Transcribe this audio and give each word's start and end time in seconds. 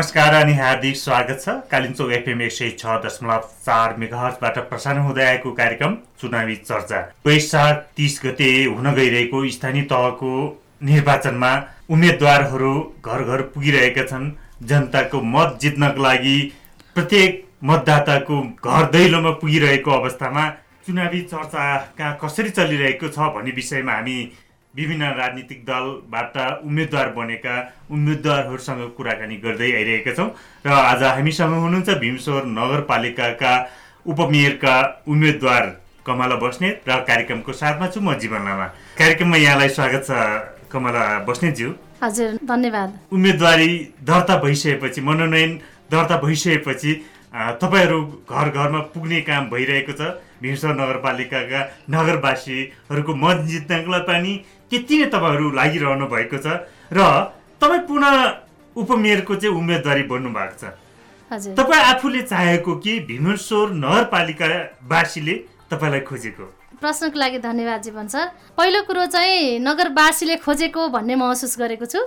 नमस्कार 0.00 0.34
अनि 0.34 0.52
हार्दिक 0.56 0.96
स्वागत 0.96 1.40
छ। 1.40 1.54
कालिम्पोङ 1.70 2.12
एफएम 2.12 2.42
एक 2.42 2.52
सय 2.52 2.70
छ 2.80 2.92
दशमलव 3.00 3.48
चार 3.64 3.96
मेगाहर्सबाट 4.00 4.58
प्रसारण 4.68 5.00
हुँदै 5.02 5.24
आएको 5.24 5.50
कार्यक्रम 5.52 5.96
चुनावी 6.20 6.54
चर्चा। 6.62 7.00
वैशाख 7.26 7.82
तिस 7.96 8.14
गते 8.24 8.48
हुन 8.64 8.92
गइरहेको 8.94 9.44
स्थानीय 9.50 9.82
तहको 9.92 10.32
निर्वाचनमा 10.90 11.52
उम्मेद्वारहरू 11.90 12.72
घर 13.04 13.24
घर 13.24 13.42
पुगिरहेका 13.52 14.04
छन्। 14.04 14.30
जनताको 14.64 15.20
मत 15.34 15.58
जित्नको 15.62 16.02
लागि 16.02 16.36
प्रत्येक 16.96 17.44
मतदाताको 17.64 18.42
घर 18.64 18.90
दैलोमा 18.96 19.30
पुगिरहेको 19.44 19.90
अवस्थामा 19.92 20.48
चुनावी 20.86 21.20
चर्चा 21.34 21.66
कहाँ 21.98 22.18
कसरी 22.24 22.50
चलिरहेको 22.58 23.08
छ 23.10 23.34
भन्ने 23.36 23.52
विषयमा 23.52 23.92
हामी 23.94 24.18
विभिन्न 24.80 25.04
राजनीतिक 25.14 25.60
दलबाट 25.64 26.36
उम्मेद्वार 26.64 27.08
बनेका 27.16 27.54
उम्मेद्वारहरूसँग 27.90 28.82
कुराकानी 28.96 29.36
गर्दै 29.44 29.70
आइरहेका 29.72 30.12
छौँ। 30.16 30.28
र 30.64 30.68
आज 30.70 31.02
हामीसँग 31.04 31.52
हुनुहुन्छ 31.54 31.88
भीमस्वर 32.00 32.44
नगरपालिकाका 32.58 33.52
उपमेयरका 34.06 34.76
उम्मेद्वार 35.06 35.62
कमला 36.06 36.36
बस्नेत 36.40 36.88
र 36.88 36.96
कार्यक्रमको 37.04 37.52
साथमा 37.52 37.86
छु 37.92 38.00
म 38.00 38.14
जीवन 38.16 38.40
लामा। 38.48 38.66
कार्यक्रममा 38.96 39.36
यहाँलाई 39.36 39.68
स्वागत 39.76 40.02
छ 40.08 40.10
कमला 40.72 41.04
बस्नेतज्यू। 41.28 41.70
हजुर 42.02 42.30
धन्यवाद। 42.48 42.90
उम्मेदवारी 43.12 43.70
दर्ता 44.08 44.36
भइसकेपछि 44.40 45.00
मनोनयन 45.04 45.50
दर्ता 45.92 46.16
भइसकेपछि 46.24 46.92
तपाईँहरू 47.60 48.00
घर 48.26 48.48
घरमा 48.50 48.80
पुग्ने 48.94 49.20
काम 49.28 49.50
भइरहेको 49.50 49.92
छ। 49.92 50.02
भीमस्वर 50.40 50.72
नगरपालिकाका 50.74 51.60
नगरवासीहरूको 51.92 53.14
मत 53.14 53.44
जित्नको 53.50 53.90
लागि 53.92 54.04
पनि 54.08 54.32
त्यति 54.70 54.94
नै 54.98 55.06
तपाईँहरू 55.10 55.50
लागिरहनु 55.50 56.06
भएको 56.06 56.38
छ। 56.38 56.46
र 56.94 57.00
तपाईँ 57.60 57.86
पुनः 57.90 58.14
उपमेयरको 58.76 59.34
चाहिँ 59.34 59.56
उम्मेदवारी 59.56 60.02
बन्नु 60.06 60.30
भएको 60.30 60.56
छ 60.60 60.64
तपाईँ 61.58 61.82
आफूले 61.90 62.22
चाहेको 62.22 62.74
कि 62.82 62.92
भीमेश्वर 63.06 63.66
नगरपालिकावासीले 63.70 65.34
तपाईँलाई 65.70 66.00
खोजेको? 66.06 66.46
प्रश्नको 66.80 67.18
लागि 67.18 67.38
धन्यवाद 67.38 67.80
जीवन 67.82 68.06
सर। 68.08 68.26
पहिलो 68.56 68.80
कुरो 68.88 69.04
चाहिँ 69.06 69.58
नगरवासीले 69.60 70.36
खोजेको 70.40 70.88
भन्ने 70.88 71.14
महसुस 71.14 71.54
गरेको 71.60 71.86
छु। 71.86 72.00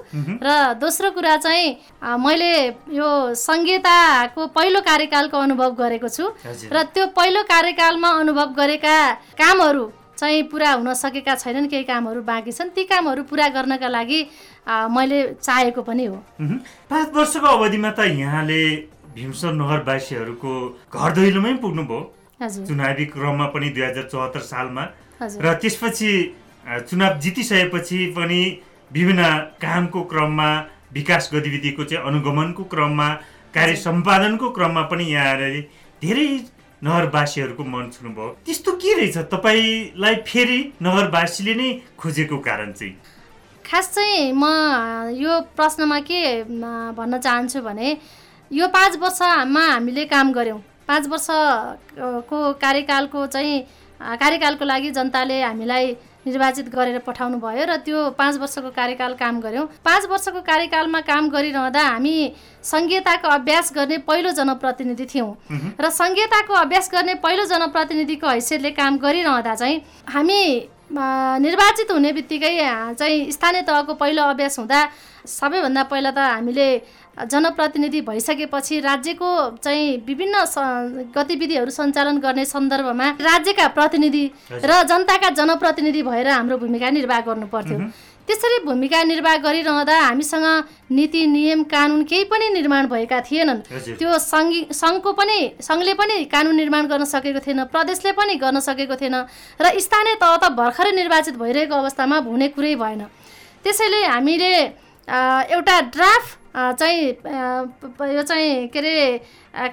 र 0.44 0.74
दोस्रो 0.82 1.12
कुरा 1.14 1.36
चाहिँ 1.46 1.78
मैले 2.20 2.52
यो 2.92 3.10
सङ्घीयताको 3.38 4.42
पहिलो 4.50 4.82
कार्यकालको 4.82 5.38
अनुभव 5.38 5.72
गरेको 5.78 6.10
छु। 6.10 6.26
र 6.74 6.84
त्यो 6.90 7.06
पहिलो 7.14 7.42
कार्यकालमा 7.46 8.10
अनुभव 8.20 8.48
गरेका 8.58 8.96
कामहरू 9.38 9.86
चाहिँ 10.24 10.44
पुरा 10.48 10.72
हुन 10.80 10.94
सकेका 10.96 11.36
छैनन् 11.36 11.68
केही 11.68 11.84
कामहरू 11.84 12.22
बाँकी 12.24 12.52
छन्। 12.56 12.72
ती 12.72 12.84
कामहरू 12.88 13.24
पुरा 13.28 13.48
गर्नका 13.52 13.88
लागि 13.92 14.20
मैले 14.88 15.20
चाहेको 15.44 15.82
पनि 15.84 16.06
हो। 16.06 16.18
पाँच 16.88 17.08
वर्षको 17.12 17.48
अवधिमा 17.60 17.92
त 17.92 18.08
यहाँले 18.16 18.62
भीमसर 19.12 19.52
नगरवासीहरूको 19.54 20.54
घर 20.88 21.12
दैलोमै 21.12 21.54
पुग्नुभयो। 21.60 22.00
चुनावी 22.40 23.06
क्रममा 23.12 23.46
पनि 23.52 23.70
दुई 23.76 23.84
हजार 23.84 24.08
चौहत्तर 24.08 24.44
सालमा। 24.48 24.84
र 25.20 25.54
त्यसपछि 25.60 26.12
चुनाव 26.88 27.20
जितिसकेपछि 27.20 28.00
पनि 28.16 28.42
विभिन्न 28.92 29.24
कामको 29.60 30.02
क्रममा 30.12 30.50
विकास 30.94 31.30
गतिविधिको 31.34 31.84
चाहिँ 31.84 32.04
अनुगमनको 32.08 32.64
क्रममा 32.72 33.08
कार्य 33.54 33.76
सम्पादनको 33.76 34.50
क्रममा 34.56 34.82
पनि 34.88 35.04
यहाँले 35.12 35.62
धेरै 36.02 36.28
नगरवासीहरूको 36.84 37.64
मन 37.64 37.90
छुनुभयो। 37.94 38.28
त्यस्तो 38.46 38.72
के 38.76 38.94
रहेछ? 38.94 39.18
तपाईँलाई 39.32 40.16
फेरि 40.28 40.60
नगरवासीले 40.84 41.54
नै 41.56 41.70
खोजेको 41.98 42.38
कारण 42.44 42.72
चाहिँ? 42.72 42.96
खास 43.66 43.94
चाहिँ 43.96 44.32
म 44.36 44.44
यो 45.16 45.40
प्रश्नमा 45.56 46.00
के 46.04 46.22
भन्न 46.94 47.18
चाहन्छु 47.20 47.62
भने 47.64 47.98
यो 48.52 48.68
पाँच 48.68 48.98
वर्षमा 49.00 49.64
हामीले 49.66 50.06
काम 50.06 50.32
गऱ्यौँ। 50.34 50.60
पाँच 50.88 51.08
वर्षको 51.08 52.40
कार्यकालको 52.60 53.26
चाहिँ 53.28 53.60
कार्यकालको 54.20 54.66
लागि 54.66 54.92
जनताले 54.92 55.42
हामीलाई 55.42 55.96
निर्वाचित 56.26 56.68
गरेर 56.76 57.00
पठाउनु 57.04 57.38
भयो 57.38 57.66
र 57.68 57.76
त्यो 57.84 58.10
पाँच 58.16 58.38
वर्षको 58.40 58.70
कार्यकाल 58.72 59.14
काम 59.20 59.40
गऱ्यौँ 59.44 59.66
पाँच 59.84 60.04
वर्षको 60.08 60.42
कार्यकालमा 60.42 61.00
काम 61.04 61.30
गरिरहँदा 61.30 61.82
हामी 61.84 62.16
सङ्घीयताको 62.64 63.28
अभ्यास 63.28 63.74
गर्ने 63.76 63.98
पहिलो 64.08 64.32
जनप्रतिनिधि 64.32 65.06
थियौँ। 65.14 65.32
र 65.80 65.90
सङ्घीयताको 65.92 66.54
अभ्यास 66.54 66.90
गर्ने 66.94 67.14
पहिलो 67.20 67.46
जनप्रतिनिधिको 67.46 68.28
हैसियतले 68.28 68.72
काम 68.72 68.98
गरिरहँदा 69.04 69.56
चाहिँ 69.56 69.82
हामी 70.16 70.42
निर्वाचित 70.94 71.92
हुने 71.92 72.12
बित्तिकै 72.14 72.54
चाहिँ 73.00 73.32
स्थानीय 73.32 73.62
तहको 73.68 73.94
पहिलो 74.00 74.24
अभ्यास 74.24 74.60
हुँदा 74.60 74.80
सबैभन्दा 75.28 75.84
पहिला 75.92 76.12
त 76.12 76.18
हामीले 76.18 76.68
जनप्रतिनिधि 77.18 78.02
भइसकेपछि 78.02 78.80
राज्यको 78.80 79.30
चाहिँ 79.64 79.98
विभिन्न 80.08 80.36
गतिविधिहरू 81.16 81.72
सञ्चालन 81.72 82.18
गर्ने 82.20 82.46
सन्दर्भमा 82.46 83.10
राज्यका 83.22 83.68
प्रतिनिधि 83.78 84.26
र 84.50 84.82
जनताका 84.90 85.30
जनप्रतिनिधि 85.40 86.02
भएर 86.04 86.28
हाम्रो 86.30 86.58
भूमिका 86.58 86.90
निर्वाह 86.90 87.22
गर्नु 87.22 87.48
पर्थ्यो 87.54 87.78
त्यसरी 88.28 88.58
भूमिका 88.66 89.04
निर्वाह 89.04 89.38
गरिरहँदा 89.46 90.00
हामीसँग 90.00 90.46
नीति 90.92 91.26
नियम 91.28 91.64
कानुन 91.70 92.04
केही 92.10 92.24
पनि 92.32 92.50
निर्माण 92.50 92.88
भएका 92.88 93.20
थिएनन्। 93.22 93.60
त्यो 94.00 94.20
सङ्घी 94.20 94.62
सङ्घको 94.72 95.12
पनि 95.14 95.40
सङ्घले 95.62 95.94
पनि 95.94 96.24
कानुन 96.34 96.56
निर्माण 96.56 96.88
गर्न 96.88 97.06
सकेको 97.06 97.40
थिएन 97.46 97.64
प्रदेशले 97.74 98.12
पनि 98.16 98.36
गर्न 98.40 98.60
सकेको 98.64 98.96
थिएन 98.96 99.16
र 99.60 99.66
स्थानीय 99.78 100.16
तह 100.24 100.36
त 100.40 100.50
भर्खरै 100.56 100.92
निर्वाचित 100.96 101.36
भइरहेको 101.36 101.76
अवस्थामा 101.76 102.18
हुने 102.24 102.48
कुरै 102.56 102.76
भएन। 102.80 103.04
त्यसैले 103.64 104.02
हामीले 104.08 104.54
एउटा 105.52 105.76
ड्राफ्ट 105.92 106.32
चाहिँ 106.54 107.02
यो 108.14 108.22
चाहिँ 108.22 108.68
के 108.70 108.80
अरे 108.80 109.18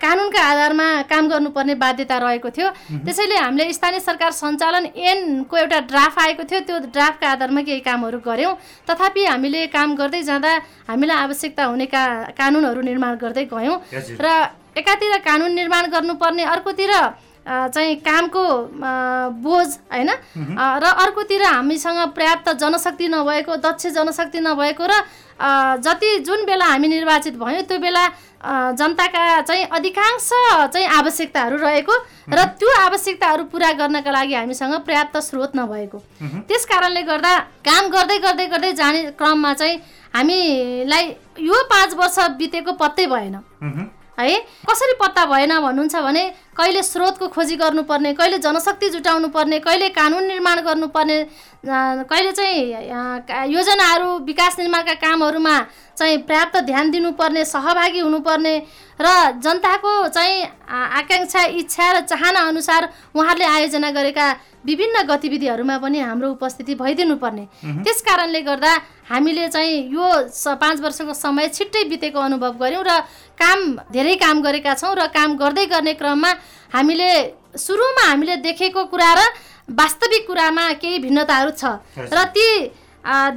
कानुनका 0.00 0.40
आधारमा 0.40 0.86
काम 1.04 1.28
गर्नुपर्ने 1.28 1.74
बाध्यता 1.76 2.16
रहेको 2.18 2.50
थियो। 2.50 2.68
त्यसैले 3.04 3.36
हामीले 3.36 3.72
स्थानीय 3.72 4.00
सरकार 4.00 4.30
सञ्चालन 4.32 4.86
एनको 4.96 5.56
एउटा 5.56 5.80
ड्राफ्ट 5.92 6.18
आएको 6.18 6.44
थियो 6.44 6.60
त्यो 6.64 6.78
ड्राफ्टका 6.88 7.28
आधारमा 7.30 7.60
केही 7.68 7.80
कामहरू 7.84 8.18
गऱ्यौँ। 8.24 8.54
तथापि 8.88 9.24
हामीले 9.24 9.66
काम 9.68 9.94
गर्दै 9.96 10.22
जाँदा 10.24 10.52
हामीलाई 10.88 11.16
आवश्यकता 11.16 11.64
हुने 11.64 11.86
का 11.86 12.02
कानुनहरू 12.32 12.80
निर्माण 12.80 13.14
गर्दै 13.20 13.44
गयौँ। 13.52 13.76
र 14.16 14.26
एकातिर 14.80 15.16
कानुन 15.20 15.52
निर्माण 15.52 15.84
गर्नुपर्ने 15.92 16.44
अर्कोतिर 16.44 16.92
चाहिँ 17.44 17.94
कामको 18.04 18.44
बोझ 19.42 19.68
होइन? 19.92 20.10
र 20.52 20.84
अर्कोतिर 20.84 21.42
हामीसँग 21.42 22.00
पर्याप्त 22.16 22.48
जनशक्ति 22.60 23.08
नभएको 23.08 23.56
दक्ष 23.56 23.86
जनशक्ति 23.96 24.40
नभएको 24.40 24.84
र 24.86 24.92
जति 25.84 26.18
जुन 26.26 26.44
बेला 26.46 26.66
हामी 26.66 26.88
निर्वाचित 26.88 27.34
भयौँ 27.38 27.62
त्यो 27.64 27.78
बेला 27.78 28.06
जनताका 28.72 29.40
चाहिँ 29.42 29.64
अधिकांश 29.68 30.28
चाहिँ 30.72 30.86
आवश्यकताहरू 30.98 31.56
रहेको 31.56 31.94
र 32.32 32.44
त्यो 32.56 32.68
आवश्यकताहरू 32.80 33.44
पुरा 33.52 33.70
गर्नका 33.80 34.10
लागि 34.10 34.34
हामीसँग 34.34 34.74
पर्याप्त 34.86 35.16
स्रोत 35.20 35.56
नभएको। 35.56 35.98
त्यस 36.48 36.64
कारणले 36.66 37.02
गर्दा 37.04 37.36
काम 37.68 37.88
गर्दै 37.90 38.18
गर्दै 38.18 38.46
गर्दै 38.46 38.72
जाने 38.72 39.02
क्रममा 39.20 39.52
चाहिँ 39.54 39.76
हामीलाई 40.14 41.04
यो 41.38 41.62
पाँच 41.70 41.94
वर्ष 41.94 42.18
बितेको 42.38 42.72
पत्तै 42.80 43.06
भएन। 43.06 43.36
है? 44.22 44.38
कसरी 44.62 44.94
पत्ता 45.00 45.24
भएन 45.26 45.58
भन्नुहुन्छ 45.60 45.96
भने 45.98 46.24
कहिले 46.56 46.82
स्रोतको 46.82 47.28
खोजी 47.28 47.56
गर्नुपर्ने 47.56 48.12
कहिले 48.12 48.38
जनशक्ति 48.40 48.88
जुटाउनु 48.90 49.28
पर्ने 49.30 49.58
कहिले 49.60 49.88
कानुन 49.90 50.24
निर्माण 50.26 50.60
गर्नुपर्ने 50.60 51.16
कहिले 51.64 52.32
चाहिँ 52.32 53.48
योजनाहरू 53.48 54.18
विकास 54.24 54.58
निर्माणका 54.58 54.94
कामहरूमा 54.96 55.56
चाहिँ 55.96 56.18
पर्याप्त 56.24 56.56
ध्यान 56.64 56.90
दिनुपर्ने 56.90 57.44
सहभागी 57.46 58.00
हुनुपर्ने 58.00 58.54
र 59.00 59.08
जनताको 59.38 59.92
चाहिँ 60.08 60.44
आकाङ्क्षा 60.68 61.44
इच्छा 61.56 61.90
र 61.90 62.00
चाहना 62.02 62.40
अनुसार 62.48 62.88
उहाँहरूले 63.14 63.46
आयोजना 63.46 63.90
गरेका 63.90 64.26
विभिन्न 64.62 65.02
गतिविधिहरूमा 65.06 65.76
पनि 65.78 65.98
हाम्रो 66.00 66.30
उपस्थिति 66.30 66.74
भइदिनु 66.76 67.16
पर्ने 67.16 67.44
त्यस 67.80 68.00
कारणले 68.02 68.40
गर्दा 68.42 68.72
हामीले 69.10 69.48
चाहिँ 69.48 69.76
यो 69.88 70.04
पाँच 70.54 70.80
वर्षको 70.80 71.14
समय 71.14 71.48
छिट्टै 71.50 71.84
बितेको 71.86 72.20
अनुभव 72.20 72.52
गऱ्यौँ 72.56 72.84
र 72.84 73.00
काम 73.42 73.58
धेरै 73.92 74.14
काम 74.24 74.42
गरेका 74.42 74.74
छौँ 74.74 74.94
र 74.94 75.06
काम 75.16 75.36
गर्दै 75.36 75.66
गर्ने 75.72 75.94
क्रममा 76.00 76.30
हामीले 76.74 77.10
सुरुमा 77.56 78.04
हामीले 78.10 78.36
देखेको 78.46 78.84
कुरा 78.92 79.12
र 79.14 79.20
वास्तविक 79.80 80.26
कुरामा 80.26 80.64
केही 80.82 80.98
भिन्नताहरू 80.98 81.50
छ। 81.50 81.64
र 81.96 82.24
ती 82.36 82.46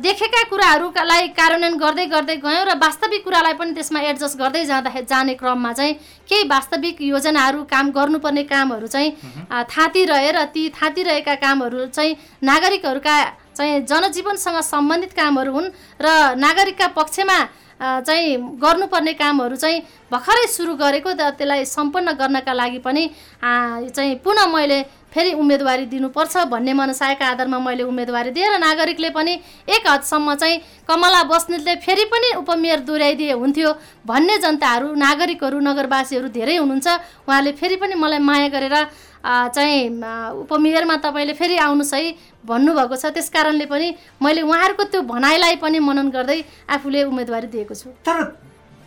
देखेका 0.04 0.42
कुराहरूलाई 0.52 1.28
कार्यान्वयन 1.40 1.76
गर्दै 1.80 2.06
गर्दै 2.12 2.36
गयौँ 2.44 2.66
र 2.68 2.72
वास्तविक 2.76 3.24
कुरालाई 3.24 3.54
पनि 3.56 3.72
त्यसमा 3.74 4.00
एडजस्ट 4.12 4.38
गर्दै 4.38 4.64
जाँदा 4.66 5.02
जाने 5.08 5.34
क्रममा 5.40 5.72
चाहिँ 5.74 5.94
केही 6.28 6.44
वास्तविक 6.52 7.02
योजनाहरू 7.02 7.64
काम 7.72 7.92
गर्नुपर्ने 7.96 8.44
कामहरू 8.44 8.88
चाहिँ 8.88 9.10
थाँती 9.48 10.04
रहे 10.12 10.32
र 10.36 10.44
ती 10.52 10.68
थाँती 10.76 11.04
रहेका 11.04 11.36
कामहरू 11.40 11.86
चाहिँ 11.96 12.16
नागरिकहरूका 12.44 13.16
चाहिँ 13.56 13.82
जनजीवनसँग 13.88 14.60
सम्बन्धित 14.68 15.14
कामहरू 15.16 15.52
हुन् 15.54 15.74
र 16.02 16.08
नागरिकका 16.36 16.88
पक्षमा 17.00 17.38
चाहिँ 17.84 18.38
गर्नुपर्ने 18.58 19.14
कामहरू 19.14 19.56
चाहिँ 19.56 19.80
भर्खरै 20.12 20.48
सुरु 20.48 20.76
गरेको 20.76 21.14
त्यसलाई 21.14 21.66
सम्पन्न 21.68 22.12
गर्नका 22.16 22.54
लागि 22.54 22.80
पनि 22.80 23.04
चाहिँ 23.44 24.16
पुनः 24.24 24.46
मैले 24.48 24.80
फेरि 25.14 25.34
उम्मेदवारी 25.34 25.86
दिनुपर्छ 25.86 26.38
भन्ने 26.50 26.74
मनसायका 26.74 27.26
आधारमा 27.30 27.60
मैले 27.60 27.84
उम्मेदवारी 27.86 28.32
दिएँ 28.34 28.50
र 28.50 28.58
नागरिकले 28.60 29.10
पनि 29.14 29.34
एक 29.70 29.88
हदसम्म 29.88 30.36
चाहिँ 30.36 30.58
कमला 30.90 31.22
बस्नेतले 31.30 31.76
फेरि 31.86 32.06
पनि 32.10 32.34
उपमेयर 32.42 32.80
दोहोऱ्याइदिए 32.82 33.34
हुन्थ्यो 33.38 33.70
भन्ने 34.10 34.38
जनताहरू 34.42 34.94
नागरिकहरू 34.98 35.60
नगरवासीहरू 35.62 36.28
धेरै 36.34 36.58
हुनुहुन्छ। 36.58 36.88
उहाँले 37.30 37.52
फेरि 37.54 37.76
पनि 37.78 37.96
मलाई 37.96 38.20
माया 38.20 38.48
गरेर 38.50 38.76
चाहिँ 39.24 39.88
उपमेयरमा 40.44 40.96
तपाईँले 41.00 41.34
फेरि 41.34 41.56
आउनुहोस् 41.58 41.94
है 41.94 42.02
भन्नुभएको 42.44 42.96
छ। 42.98 43.14
त्यस 43.14 43.30
कारणले 43.30 43.66
पनि 43.72 43.88
मैले 44.20 44.42
उहाँहरूको 44.42 44.84
त्यो 44.92 45.02
भनाइलाई 45.08 45.56
पनि 45.64 45.80
मनन 45.80 46.10
गर्दै 46.10 46.40
आफूले 46.68 47.04
उम्मेदवारी 47.04 47.48
दिएको 47.54 47.76
छु। 47.76 47.90
तर 48.04 48.20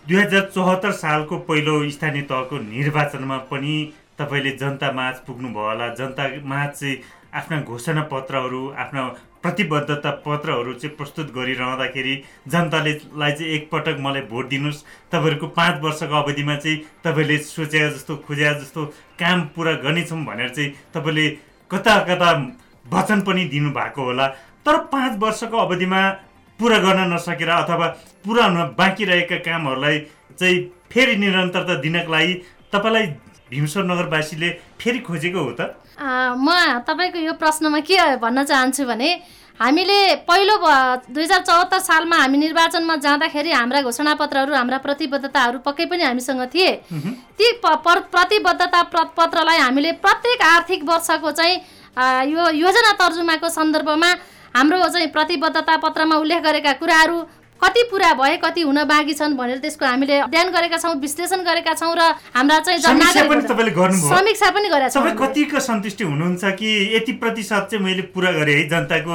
दुई 0.04 0.16
हजार 0.16 0.50
चौहत्तर 0.54 0.92
सालको 0.92 1.38
पहिलो 1.48 1.74
स्थानीय 1.90 2.22
तहको 2.28 2.58
निर्वाचनमा 2.58 3.38
पनि 3.48 3.74
तपाईँले 4.18 4.50
जनता 4.56 4.90
माझ 4.92 5.14
पुग्नुभयो 5.26 5.68
होला। 5.68 5.88
जनता 5.94 6.24
माझ 6.44 6.68
चाहिँ 6.70 6.96
आफ्ना 7.34 7.60
घोषणा 7.62 8.02
पत्रहरू 8.12 8.68
आफ्ना 8.78 9.02
प्रतिबद्धता 9.42 10.10
पत्रहरू 10.24 10.72
चाहिँ 10.74 10.96
प्रस्तुत 10.96 11.32
गरिरहँदाखेरि 11.34 12.14
जनताले 12.48 12.92
लाई 13.14 13.32
चाहिँ 13.32 13.52
एकपटक 13.54 13.96
मलाई 14.00 14.22
भोट 14.30 14.48
दिनुहोस्। 14.48 14.84
तपाईँहरूको 15.12 15.46
पाँच 15.58 15.80
वर्षको 15.82 16.16
अवधिमा 16.16 16.56
चाहिँ 16.56 16.78
तपाईँले 17.04 17.38
सोचे 17.38 17.88
जस्तो 17.90 18.16
खोजे 18.26 18.54
जस्तो 18.54 18.84
काम 19.20 19.40
पुरा 19.54 19.72
गर्नेछौँ 19.84 20.24
भनेर 20.24 20.48
चाहिँ 20.48 20.70
तपाईँले 20.94 21.28
कता 21.70 21.98
कता 22.08 22.30
वचन 22.84 23.20
पनि 23.20 23.44
दिनुभएको 23.52 24.02
होला। 24.02 24.26
तर 24.66 24.76
पाँच 24.92 25.18
वर्षको 25.22 25.56
अवधिमा 25.58 26.00
पुरा 26.60 26.78
गर्न 26.78 27.12
नसकेर 27.12 27.48
अथवा 27.52 27.86
पुरा 28.24 28.44
हुन 28.44 28.74
बाँकी 28.78 29.04
रहेका 29.04 29.36
कामहरूलाई 29.44 29.98
चाहिँ 30.40 30.58
फेरि 30.90 31.16
निरन्तरता 31.16 31.74
दिनको 31.84 32.12
लागि 32.12 32.34
तपाईँलाई 32.72 33.06
भीमश्वर 33.50 33.84
नगरवासीले 33.84 34.50
फेरि 34.80 34.98
खोजेको 35.06 35.40
हो 35.40 35.52
त? 35.54 35.78
म 36.36 36.48
तपाईँको 36.82 37.18
यो 37.18 37.32
प्रश्नमा 37.38 37.80
के 37.86 38.16
भन्न 38.18 38.44
चाहन्छु 38.44 38.84
भने 38.84 39.10
हामीले 39.60 39.98
पहिलो 40.28 40.54
दुई 41.14 41.22
हजार 41.22 41.40
चौहत्तर 41.46 41.78
सालमा 41.78 42.16
हामी 42.16 42.38
निर्वाचनमा 42.38 42.96
जाँदाखेरि 43.06 43.50
हाम्रा 43.52 43.80
घोषणापत्रहरू 43.86 44.52
हाम्रा 44.52 44.78
प्रतिबद्धताहरू 44.82 45.58
पक्कै 45.62 45.86
पनि 45.86 46.02
हामीसँग 46.04 46.42
थिए। 46.52 46.70
ती 47.38 47.46
प्रतिबद्धता 47.62 48.82
पत्रलाई 49.16 49.58
हामीले 49.58 49.92
प्रत्येक 50.02 50.42
आर्थिक 50.42 50.84
वर्षको 50.84 51.30
चाहिँ 51.30 51.56
यो 52.34 52.50
योजना 52.66 52.92
तर्जुमाको 53.00 53.48
सन्दर्भमा 53.48 54.10
हाम्रो 54.56 54.76
चाहिँ 54.88 55.08
प्रतिबद्धता 55.16 55.76
पत्रमा 55.86 56.16
उल्लेख 56.18 56.42
गरेका 56.42 56.72
कुराहरू 56.82 57.18
कति 57.62 57.82
पुरा 57.90 58.12
भए 58.14 58.36
कति 58.36 58.60
हुन 58.62 58.78
बाँकी 58.84 59.14
छन् 59.14 59.36
भनेर 59.36 59.58
त्यसको 59.58 59.84
हामीले 59.86 60.18
अध्ययन 60.20 60.50
गरेका 60.52 60.76
छौँ 60.76 60.94
विश्लेषण 61.00 61.40
गरेका 61.44 61.72
छौँ 61.74 61.94
र 61.96 62.00
हाम्रा 62.34 62.58
चाहिँ 62.60 62.80
समीक्षा 62.80 64.50
पनि 64.50 64.68
गरेका 64.68 64.88
छौँ। 64.88 65.14
कतिको 65.16 65.60
सन्तुष्टि 65.60 66.04
हुनुहुन्छ 66.04 66.44
कि 66.58 66.68
यति 66.96 67.12
प्रतिशत 67.22 67.68
चाहिँ 67.70 67.84
मैले 67.84 68.02
पुरा 68.12 68.30
गरेँ 68.32 68.54
है? 68.54 68.68
जनताको 68.68 69.14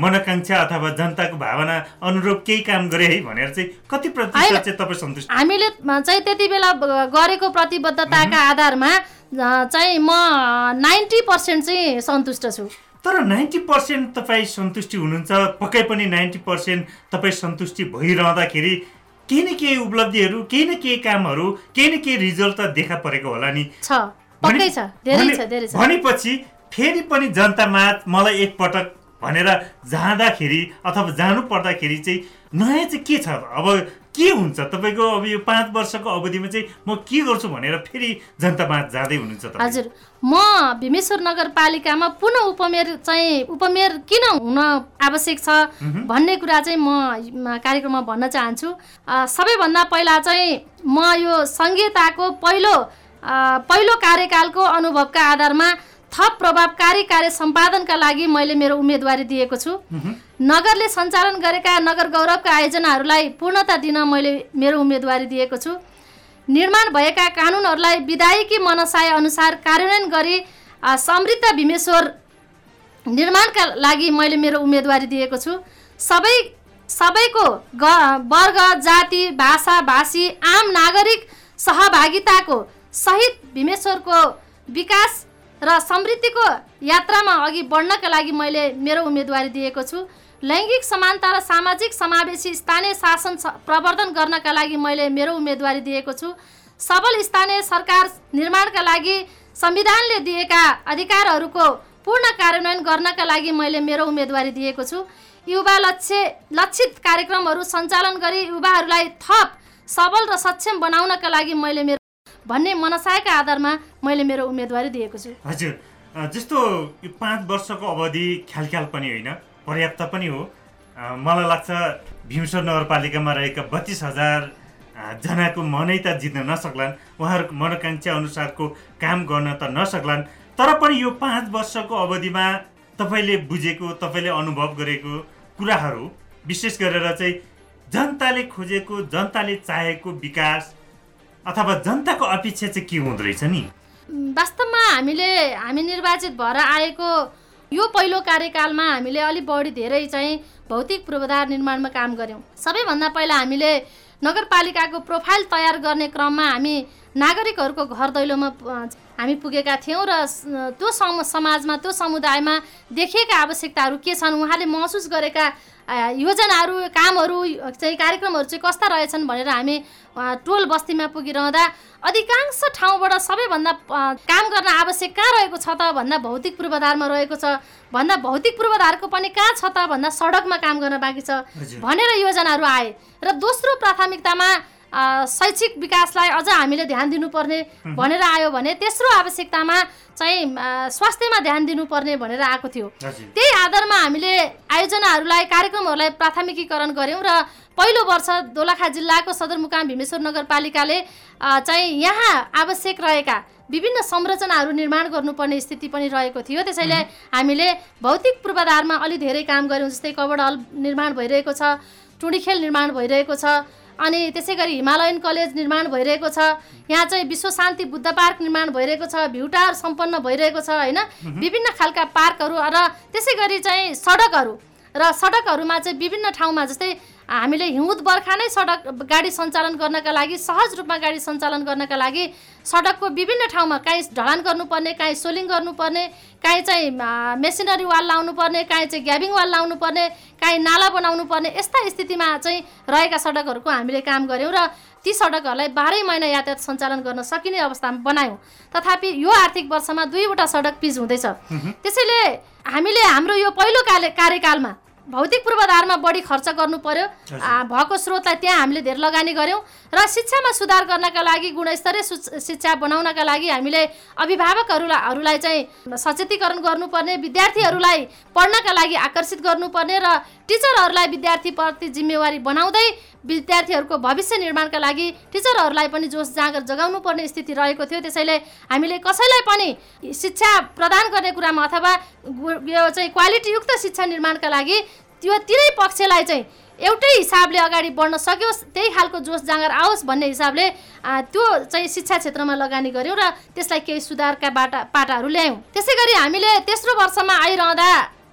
मनोकाङ्क्षा 0.00 0.56
अथवा 0.56 0.88
जनताको 1.00 1.36
भावना 1.36 1.76
अनुरूप 2.04 2.42
केही 2.46 2.60
काम 2.68 2.88
गरेँ 2.88 3.08
है? 3.08 3.20
भनेर 3.24 3.50
चाहिँ 3.54 3.68
कति 3.90 4.08
प्रतिशत 4.12 4.60
चाहिँ 4.64 4.76
तपाईँ 4.78 5.00
सन्तुष्ट 5.00 5.32
हामीले 5.32 5.68
चाहिँ 5.88 6.20
त्यति 6.20 6.48
बेला 6.48 6.72
गरेको 7.16 7.48
प्रतिबद्धताका 7.48 8.38
आधारमा 8.50 8.92
चाहिँ 9.32 9.98
म 9.98 10.10
नाइन्टी 10.76 11.20
पर्सेन्ट 11.22 11.64
चाहिँ 11.64 12.00
सन्तुष्ट 12.02 12.46
छु। 12.50 12.68
तर 13.04 13.20
नाइन्टी 13.24 13.58
पर्सेन्ट 13.68 14.14
तपाईँ 14.16 14.44
सन्तुष्टि 14.46 14.96
हुनुहुन्छ 14.96 15.32
पक्कै 15.60 15.82
पनि 15.90 16.06
नाइन्टी 16.06 16.38
पर्सेन्ट 16.46 16.86
तपाईँ 17.12 17.32
सन्तुष्टि 17.32 17.84
भइरहँदाखेरि 17.96 18.74
केही 19.28 19.42
न 19.42 19.56
केही 19.60 19.76
उपलब्धिहरू 19.76 20.42
केही 20.50 20.64
न 20.64 20.74
केही 20.82 20.96
कामहरू 21.06 21.50
केही 21.76 21.88
न 21.90 22.00
केही 22.04 22.16
रिजल्ट 22.16 22.56
त 22.60 22.60
देखा 22.78 22.96
परेको 23.04 23.28
होला 23.28 23.50
नि। 23.52 23.64
भनेपछि 25.74 26.36
फेरि 26.72 27.00
पनि 27.10 27.28
जनतामा 27.36 27.84
मलाई 28.08 28.34
एकपटक 28.42 28.86
भनेर 29.22 29.48
जाँदाखेरि 29.86 30.60
अथवा 30.86 31.10
जानु 31.20 31.42
पर्दाखेरि 31.48 31.98
चाहिँ 31.98 32.20
नयाँ 32.54 32.84
चाहिँ 32.84 33.04
के 33.04 33.18
छ? 33.18 33.28
अब 33.28 33.66
के 34.10 34.28
हुन्छ? 34.30 34.58
तपाईँको 34.60 35.04
अब 35.16 35.24
यो 35.26 35.38
पाँच 35.46 35.66
वर्षको 35.70 36.10
अवधिमा 36.10 36.48
चाहिँ 36.50 36.66
म 36.88 36.94
के 37.06 37.20
गर्छु 37.22 37.48
भनेर 37.48 37.76
फेरि 37.86 38.10
जनतामा 38.40 38.76
जाँदै 38.90 39.16
हुनुहुन्छ 39.16 39.44
हजुर। 39.60 39.86
म 40.24 40.34
भीमेश्वर 40.80 41.20
नगरपालिकामा 41.20 42.08
पुनः 42.18 42.40
उपमेयर 42.50 42.88
चाहिँ 43.06 43.46
उपमेयर 43.54 43.92
किन 44.10 44.24
हुन 44.42 44.58
आवश्यक 44.98 45.38
छ 45.38 45.48
भन्ने 46.10 46.36
कुरा 46.42 46.60
चाहिँ 46.60 46.78
म 46.80 47.54
कार्यक्रममा 47.62 48.00
भन्न 48.10 48.28
चाहन्छु। 48.34 48.68
सबैभन्दा 49.06 49.82
पहिला 49.94 50.18
चाहिँ 50.26 50.58
म 50.82 50.98
यो 51.22 51.44
सङ्घीयताको 51.46 52.30
पहिलो 52.42 52.74
पहिलो 53.22 53.94
कार्यकालको 54.00 54.62
अनुभवका 54.80 55.22
आधारमा 55.32 55.68
थप 56.12 56.36
प्रभावकारी 56.38 57.02
कार्य 57.04 57.30
सम्पादनका 57.30 57.96
लागि 57.96 58.26
मैले 58.28 58.54
मेरो 58.54 58.76
उम्मेदवारी 58.76 59.24
दिएको 59.24 59.56
छु। 59.56 59.72
नगरले 60.42 60.88
सञ्चालन 60.88 61.38
गरेका 61.40 61.78
नगर 61.80 62.08
गौरवका 62.10 62.50
आयोजनाहरूलाई 62.52 63.28
पूर्णता 63.40 63.76
दिन 63.76 63.98
मैले 64.08 64.32
मेरो 64.54 64.80
उम्मेदवारी 64.80 65.26
दिएको 65.26 65.56
छु। 65.56 65.76
निर्माण 66.48 66.92
भएका 66.92 67.28
कानुनहरूलाई 67.30 67.98
विधायकी 68.04 68.58
मनसाय 68.60 69.08
अनुसार 69.10 69.54
कार्यान्वयन 69.66 70.08
गरी 70.10 70.42
समृद्ध 70.82 71.54
भीमेश्वर 71.56 72.12
निर्माणका 73.06 73.64
लागि 73.76 74.10
मैले 74.10 74.36
मेरो 74.36 74.60
उम्मेदवारी 74.60 75.06
दिएको 75.06 75.36
छु। 75.38 75.58
सबै 76.00 76.36
सबैको 76.88 77.46
ग 77.76 77.84
वर्ग 78.28 78.58
जाति 78.82 79.22
भाषा 79.38 79.80
भाषी 79.86 80.28
आम 80.28 80.70
नागरिक 80.72 81.26
सहभागिताको 81.58 82.56
सहित 82.96 83.40
भीमेश्वरको 83.54 84.22
विकास 84.68 85.24
र 85.62 85.78
समृद्धिको 85.80 86.48
यात्रामा 86.86 87.32
अघि 87.46 87.62
बढ्नका 87.72 88.08
लागि 88.08 88.32
मैले 88.32 88.62
मेरो 88.78 89.02
उम्मेदवारी 89.04 89.48
दिएको 89.50 89.82
छु। 89.82 90.06
लैङ्गिक 90.42 90.84
समानता 90.84 91.30
र 91.30 91.40
सामाजिक 91.42 91.92
समावेशी 91.94 92.54
स्थानीय 92.54 92.94
शासन 92.94 93.36
प्रवर्धन 93.66 94.12
गर्नका 94.12 94.52
लागि 94.52 94.76
मैले 94.78 95.08
मेरो 95.10 95.34
उम्मेदवारी 95.36 95.80
दिएको 95.80 96.12
छु। 96.12 96.32
सबल 96.80 97.20
स्थानीय 97.22 97.62
सरकार 97.62 98.10
निर्माणका 98.34 98.82
लागि 98.82 99.16
संविधानले 99.56 100.18
दिएका 100.24 100.62
अधिकारहरूको 100.88 101.68
पूर्ण 102.06 102.30
कार्यान्वयन 102.40 102.82
गर्नका 102.82 103.24
लागि 103.24 103.52
मैले 103.52 103.80
मेरो 103.82 104.06
उम्मेदवारी 104.06 104.50
दिएको 104.50 104.84
छु। 104.84 105.04
युवा 105.46 105.76
लक्ष्य 105.80 106.24
लक्षित 106.52 106.98
कार्यक्रमहरू 107.04 107.62
सञ्चालन 107.66 108.16
गरी 108.18 108.40
युवाहरूलाई 108.42 109.08
थप 109.20 109.56
सबल 109.88 110.32
र 110.32 110.36
सक्षम 110.38 110.80
बनाउनका 110.80 111.28
लागि 111.28 111.54
मैले 111.56 111.82
मेरो 111.84 111.99
भन्ने 112.46 112.74
मनसायका 112.74 113.32
आधारमा 113.38 113.72
मैले 114.04 114.24
मेरो 114.24 114.46
उम्मेदवारी 114.48 114.88
दिएको 114.90 115.18
छु। 115.18 115.30
हजुर। 115.46 115.72
जस्तो 116.34 116.56
यो 117.04 117.10
पाँच 117.20 117.40
वर्षको 117.50 117.86
अवधि 117.86 118.26
ख्याल 118.52 118.84
पनि 118.92 119.08
होइन 119.10 119.28
पर्याप्त 119.66 120.02
पनि 120.12 120.26
हो। 120.26 120.40
मलाई 120.96 121.46
लाग्छ 121.48 121.70
भीमसर 122.28 122.62
नगरपालिकामा 122.62 123.32
रहेका 123.32 123.62
बत्तिस 123.72 124.02
हजार 124.02 124.40
जनाको 125.24 125.62
मनै 125.64 125.98
त 125.98 126.18
जित्न 126.20 126.44
नसक्लान् 126.50 127.20
उहाँहरूको 127.20 127.54
मनोकाङ्क्षा 127.56 128.12
अनुसारको 128.12 128.68
काम 129.00 129.24
गर्न 129.26 129.52
त 129.54 129.70
नसक्लान् 129.70 130.26
तर 130.58 130.72
पनि 130.80 131.00
यो 131.00 131.10
पाँच 131.22 131.48
वर्षको 131.50 131.94
अवधिमा 131.96 132.46
तपाईँले 132.98 133.36
बुझेको 133.48 133.92
तपाईँले 134.02 134.28
अनुभव 134.28 134.74
गरेको 134.76 135.18
कुराहरू 135.58 136.10
विशेष 136.46 136.78
गरेर 136.80 137.06
चाहिँ 137.14 137.34
जनताले 137.86 138.42
खोजेको 138.52 139.00
जनताले 139.08 139.54
चाहेको 139.62 140.10
विकास 140.20 140.74
अथवा 141.46 141.74
जनताको 141.86 142.24
अपेक्षा 142.26 142.66
चाहिँ 142.68 142.86
के 142.88 142.96
हुँदो 142.98 143.24
रहेछ 143.24 143.44
नि? 143.44 143.62
वास्तवमा 144.36 144.82
हामीले 144.94 145.30
हामी 145.54 145.82
निर्वाचित 145.82 146.32
भएर 146.36 146.56
आएको 146.56 147.10
यो 147.72 147.86
पहिलो 147.94 148.20
कार्यकालमा 148.20 148.84
हामीले 148.84 149.20
अलिक 149.20 149.46
बढी 149.46 149.70
धेरै 149.70 150.06
चाहिँ 150.06 150.36
भौतिक 150.68 151.06
पूर्वाधार 151.06 151.48
निर्माणमा 151.48 151.88
काम 151.88 152.14
गऱ्यौँ। 152.14 152.40
सबैभन्दा 152.56 153.08
पहिला 153.08 153.34
हामीले 153.34 153.72
नगरपालिकाको 154.22 154.98
प्रोफाइल 155.08 155.42
तयार 155.52 155.78
गर्ने 155.80 156.08
क्रममा 156.08 156.46
हामी 156.50 156.74
नागरिकहरूको 157.16 157.84
घर 157.86 158.10
दैलोमा 158.10 158.48
हामी 159.20 159.34
पुगेका 159.44 159.76
थियौँ 159.84 160.04
र 160.08 160.12
त्यो 160.80 160.88
सम 160.88 161.20
समाजमा 161.28 161.76
त्यो 161.84 161.92
समुदायमा 161.92 162.54
देखिएका 162.88 163.36
आवश्यकताहरू 163.36 163.96
के 164.00 164.14
छन् 164.16 164.40
उहाँले 164.40 164.64
महसुस 164.64 165.08
गरेका 165.12 165.44
योजनाहरू 166.16 166.74
कामहरू 166.88 167.38
चाहिँ 167.76 167.96
कार्यक्रमहरू 168.00 168.48
चाहिँ 168.48 168.62
कस्ता 168.64 168.86
रहेछन् 168.88 169.26
भनेर 169.28 169.48
हामी 169.48 169.76
टोल 170.46 170.64
बस्तीमा 170.72 171.06
पुगिरहँदा 171.12 171.64
अधिकांश 172.00 172.60
ठाउँबाट 172.78 173.12
सबैभन्दा 173.20 173.72
काम 174.24 174.44
गर्न 174.54 174.68
आवश्यक 174.80 175.12
कहाँ 175.12 175.32
रहेको 175.36 175.56
छ 175.58 175.68
त? 175.76 175.92
भन्दा 175.92 176.16
भौतिक 176.24 176.56
पूर्वाधारमा 176.56 177.06
रहेको 177.06 177.36
छ। 177.36 177.60
भन्दा 177.92 178.16
भौतिक 178.24 178.56
पूर्वाधारको 178.56 179.06
पनि 179.10 179.28
कहाँ 179.36 179.52
छ 179.60 179.64
त? 179.68 179.84
भन्दा 179.90 180.08
सडकमा 180.08 180.56
काम 180.64 180.76
गर्न 180.80 180.96
बाँकी 180.96 181.20
छ। 181.20 181.44
भनेर 181.82 182.10
योजनाहरू 182.24 182.64
आए। 182.64 182.88
र 183.20 183.28
दोस्रो 183.36 183.76
प्राथमिकतामा 183.82 184.48
शैक्षिक 184.92 185.78
विकासलाई 185.78 186.28
अझ 186.28 186.48
हामीले 186.48 186.84
ध्यान 186.84 187.10
दिनुपर्ने 187.10 187.60
भनेर 187.96 188.22
आयो 188.22 188.50
भने 188.50 188.74
तेस्रो 188.74 189.08
आवश्यकतामा 189.18 189.76
चाहिँ 190.18 190.44
स्वास्थ्यमा 190.90 191.38
ध्यान 191.40 191.66
दिनुपर्ने 191.66 192.16
भनेर 192.16 192.40
आएको 192.42 192.68
थियो। 192.68 192.88
त्यही 193.00 193.50
आधारमा 193.62 193.96
हामीले 193.96 194.32
आयोजनाहरूलाई 194.74 195.44
कार्यक्रमहरूलाई 195.46 196.10
प्राथमिकीकरण 196.18 196.90
गऱ्यौँ 196.92 197.22
र 197.22 197.30
पहिलो 197.78 198.02
वर्ष 198.04 198.28
दोलखा 198.52 198.88
जिल्लाको 198.92 199.32
सदरमुकाम 199.32 199.88
भीमेश्वर 199.88 200.20
नगरपालिकाले 200.20 200.98
चाहिँ 201.40 201.86
यहाँ 202.02 202.50
आवश्यक 202.60 203.00
रहेका 203.00 203.36
विभिन्न 203.70 204.02
संरचनाहरू 204.02 204.70
निर्माण 204.74 205.08
गर्नुपर्ने 205.08 205.60
स्थिति 205.60 205.88
पनि 205.88 206.08
रहेको 206.10 206.42
थियो। 206.42 206.62
त्यसैले 206.66 206.98
हामीले 207.30 207.68
भौतिक 208.02 208.42
पूर्वाधारमा 208.42 208.94
अलि 209.06 209.16
धेरै 209.16 209.42
काम 209.46 209.68
गऱ्यौँ 209.70 209.88
जस्तै 209.88 210.12
कबड 210.18 210.40
हल 210.40 210.58
निर्माण 210.74 211.14
भइरहेको 211.14 211.52
छ 211.54 211.78
टुँडीखेल 212.20 212.60
निर्माण 212.60 212.90
भइरहेको 212.92 213.34
छ 213.34 213.62
अनि 214.00 214.30
त्यसै 214.32 214.54
गरी 214.56 214.74
हिमालयन 214.74 215.18
कलेज 215.20 215.54
निर्माण 215.54 215.88
भइरहेको 215.92 216.28
छ। 216.28 216.38
यहाँ 216.88 217.04
चाहिँ 217.04 217.24
विश्व 217.28 217.50
शान्ति 217.50 217.84
बुद्ध 217.84 218.06
पार्क 218.06 218.40
निर्माण 218.40 218.70
भइरहेको 218.72 219.06
छ 219.06 219.28
भ्युटार 219.28 219.74
सम्पन्न 219.74 220.18
भइरहेको 220.24 220.60
छ 220.60 220.70
होइन? 220.70 220.98
विभिन्न 221.36 221.76
खालका 221.78 222.04
पार्कहरू 222.16 222.56
र 222.56 222.76
त्यसै 223.12 223.34
गरी 223.36 223.58
चाहिँ 223.60 223.94
सडकहरू। 223.94 224.54
र 224.94 225.02
सडकहरूमा 225.14 225.78
चाहिँ 225.78 225.98
विभिन्न 225.98 226.30
ठाउँमा 226.34 226.64
जस्तै 226.66 226.90
हामीले 227.30 227.64
हिउँद 227.66 228.00
बर्खा 228.02 228.34
नै 228.36 228.48
सडक 228.50 228.88
गाडी 229.06 229.30
सञ्चालन 229.30 229.74
गर्नका 229.78 230.12
लागि 230.12 230.38
सहज 230.38 230.74
रूपमा 230.78 230.96
गाडी 230.98 231.20
सञ्चालन 231.20 231.62
गर्नका 231.62 231.96
लागि 231.96 232.24
सडकको 232.66 233.08
विभिन्न 233.18 233.46
ठाउँमा 233.52 233.78
काहीँ 233.86 234.02
ढलान 234.16 234.40
गर्नुपर्ने 234.42 234.92
काहीँ 234.98 235.14
सोलिङ 235.14 235.46
गर्नुपर्ने 235.46 236.06
काहीँ 236.44 236.62
चाहिँ 236.62 236.90
मेसिनरी 237.38 237.84
वाल 237.84 238.04
लाउनु 238.06 238.32
पर्ने 238.34 238.62
काहीँ 238.66 238.86
चाहिँ 238.86 239.04
ग्याबिङ 239.04 239.30
वाल 239.30 239.50
लाउनु 239.50 239.76
पर्ने 239.78 240.08
काहीँ 240.42 240.58
नाला 240.58 240.88
बनाउनु 240.90 241.24
पर्ने 241.30 241.54
यस्ता 241.58 241.88
स्थितिमा 241.88 242.36
चाहिँ 242.38 242.60
रहेका 242.90 243.18
सडकहरूको 243.18 243.70
हामीले 243.70 244.00
काम 244.02 244.26
गऱ्यौँ 244.26 244.52
र 244.52 244.66
ती 245.04 245.12
सडकहरूलाई 245.14 245.68
बाह्रै 245.70 246.02
महिना 246.02 246.26
यातायात 246.26 246.60
सञ्चालन 246.60 247.00
गर्न 247.00 247.22
सकिने 247.22 247.58
अवस्थामा 247.60 248.04
बनायौँ। 248.04 248.36
तथापि 248.74 249.08
यो 249.22 249.30
आर्थिक 249.32 249.70
वर्षमा 249.72 250.04
दुईवटा 250.12 250.46
सडक 250.46 250.74
पिच 250.82 250.98
हुँदैछ। 250.98 251.26
त्यसैले 251.80 252.20
हामीले 252.66 253.02
हाम्रो 253.06 253.34
यो 253.38 253.50
पहिलो 253.56 253.80
कार्यकालमा 253.88 254.72
भौतिक 255.10 255.40
पूर्वाधारमा 255.44 255.96
बढी 255.96 256.20
खर्च 256.22 256.48
गर्नु 256.54 256.78
पर्यो। 256.78 257.06
भएको 257.66 257.96
स्रोतलाई 257.98 258.34
त्यहाँ 258.42 258.58
हामीले 258.60 258.80
धेरै 258.80 259.00
लगानी 259.00 259.32
गऱ्यौँ 259.34 259.60
र 259.90 260.06
शिक्षामा 260.06 260.50
सुधार 260.54 260.84
गर्नका 260.86 261.22
लागि 261.22 261.50
गुणस्तरीय 261.50 262.02
शिक्षा 262.38 262.74
बनाउनका 262.78 263.24
लागि 263.24 263.48
हामीले 263.50 263.82
अभिभावकहरूलाई 264.22 265.38
चाहिँ 265.38 265.96
सचेतीकरण 265.98 266.58
गर्नुपर्ने 266.62 267.16
विद्यार्थीहरूलाई 267.26 268.00
पढ्नका 268.36 268.72
लागि 268.72 268.94
आकर्षित 269.10 269.40
गर्नुपर्ने 269.42 269.98
र 269.98 270.08
टिचरहरूलाई 270.48 271.06
विद्यार्थीप्रति 271.10 271.88
जिम्मेवारी 271.90 272.38
बनाउँदै 272.46 272.86
विद्यार्थीहरूको 273.20 273.96
भविष्य 273.98 274.36
निर्माणका 274.38 274.78
लागि 274.78 275.10
टिचरहरूलाई 275.32 275.88
पनि 275.92 276.06
जोस 276.08 276.34
जाँगर 276.34 276.62
जगाउनु 276.64 276.98
पर्ने 277.04 277.26
स्थिति 277.28 277.52
रहेको 277.52 277.84
थियो। 277.84 278.00
त्यसैले 278.00 278.36
हामीले 278.70 278.98
कसैलाई 279.04 279.42
पनि 279.44 279.68
शिक्षा 280.14 280.50
प्रदान 280.78 281.10
गर्ने 281.12 281.30
कुरामा 281.36 281.64
अथवा 281.66 281.92
यो 282.70 282.88
चाहिँ 282.88 283.10
क्वालिटीयुक्त 283.10 283.70
शिक्षा 283.82 284.06
निर्माणका 284.06 284.48
लागि 284.48 284.78
त्यो 285.20 285.38
तिनै 285.48 285.68
पक्षलाई 285.76 286.24
चाहिँ 286.24 286.44
एउटै 286.78 287.08
हिसाबले 287.16 287.58
अगाडि 287.60 287.90
बढ्न 287.92 288.16
सकियोस् 288.16 288.62
त्यही 288.74 288.88
खालको 288.96 289.18
जोस 289.20 289.42
जाँगर 289.44 289.70
आओस् 289.70 290.04
भन्ने 290.08 290.26
हिसाबले 290.26 290.68
त्यो 291.32 291.44
चाहिँ 291.68 291.88
शिक्षा 291.88 292.16
क्षेत्रमा 292.18 292.54
लगानी 292.56 292.90
गऱ्यौँ 292.90 293.16
र 293.16 293.28
त्यसलाई 293.52 293.80
केही 293.84 294.00
सुधारका 294.00 294.50
बाटा 294.50 294.78
पाटाहरू 294.88 295.28
ल्यायौँ। 295.28 295.56
त्यसै 295.76 295.94
गरी 296.00 296.14
हामीले 296.24 296.58
तेस्रो 296.64 296.96
वर्षमा 296.96 297.34
आइरहँदा 297.44 297.90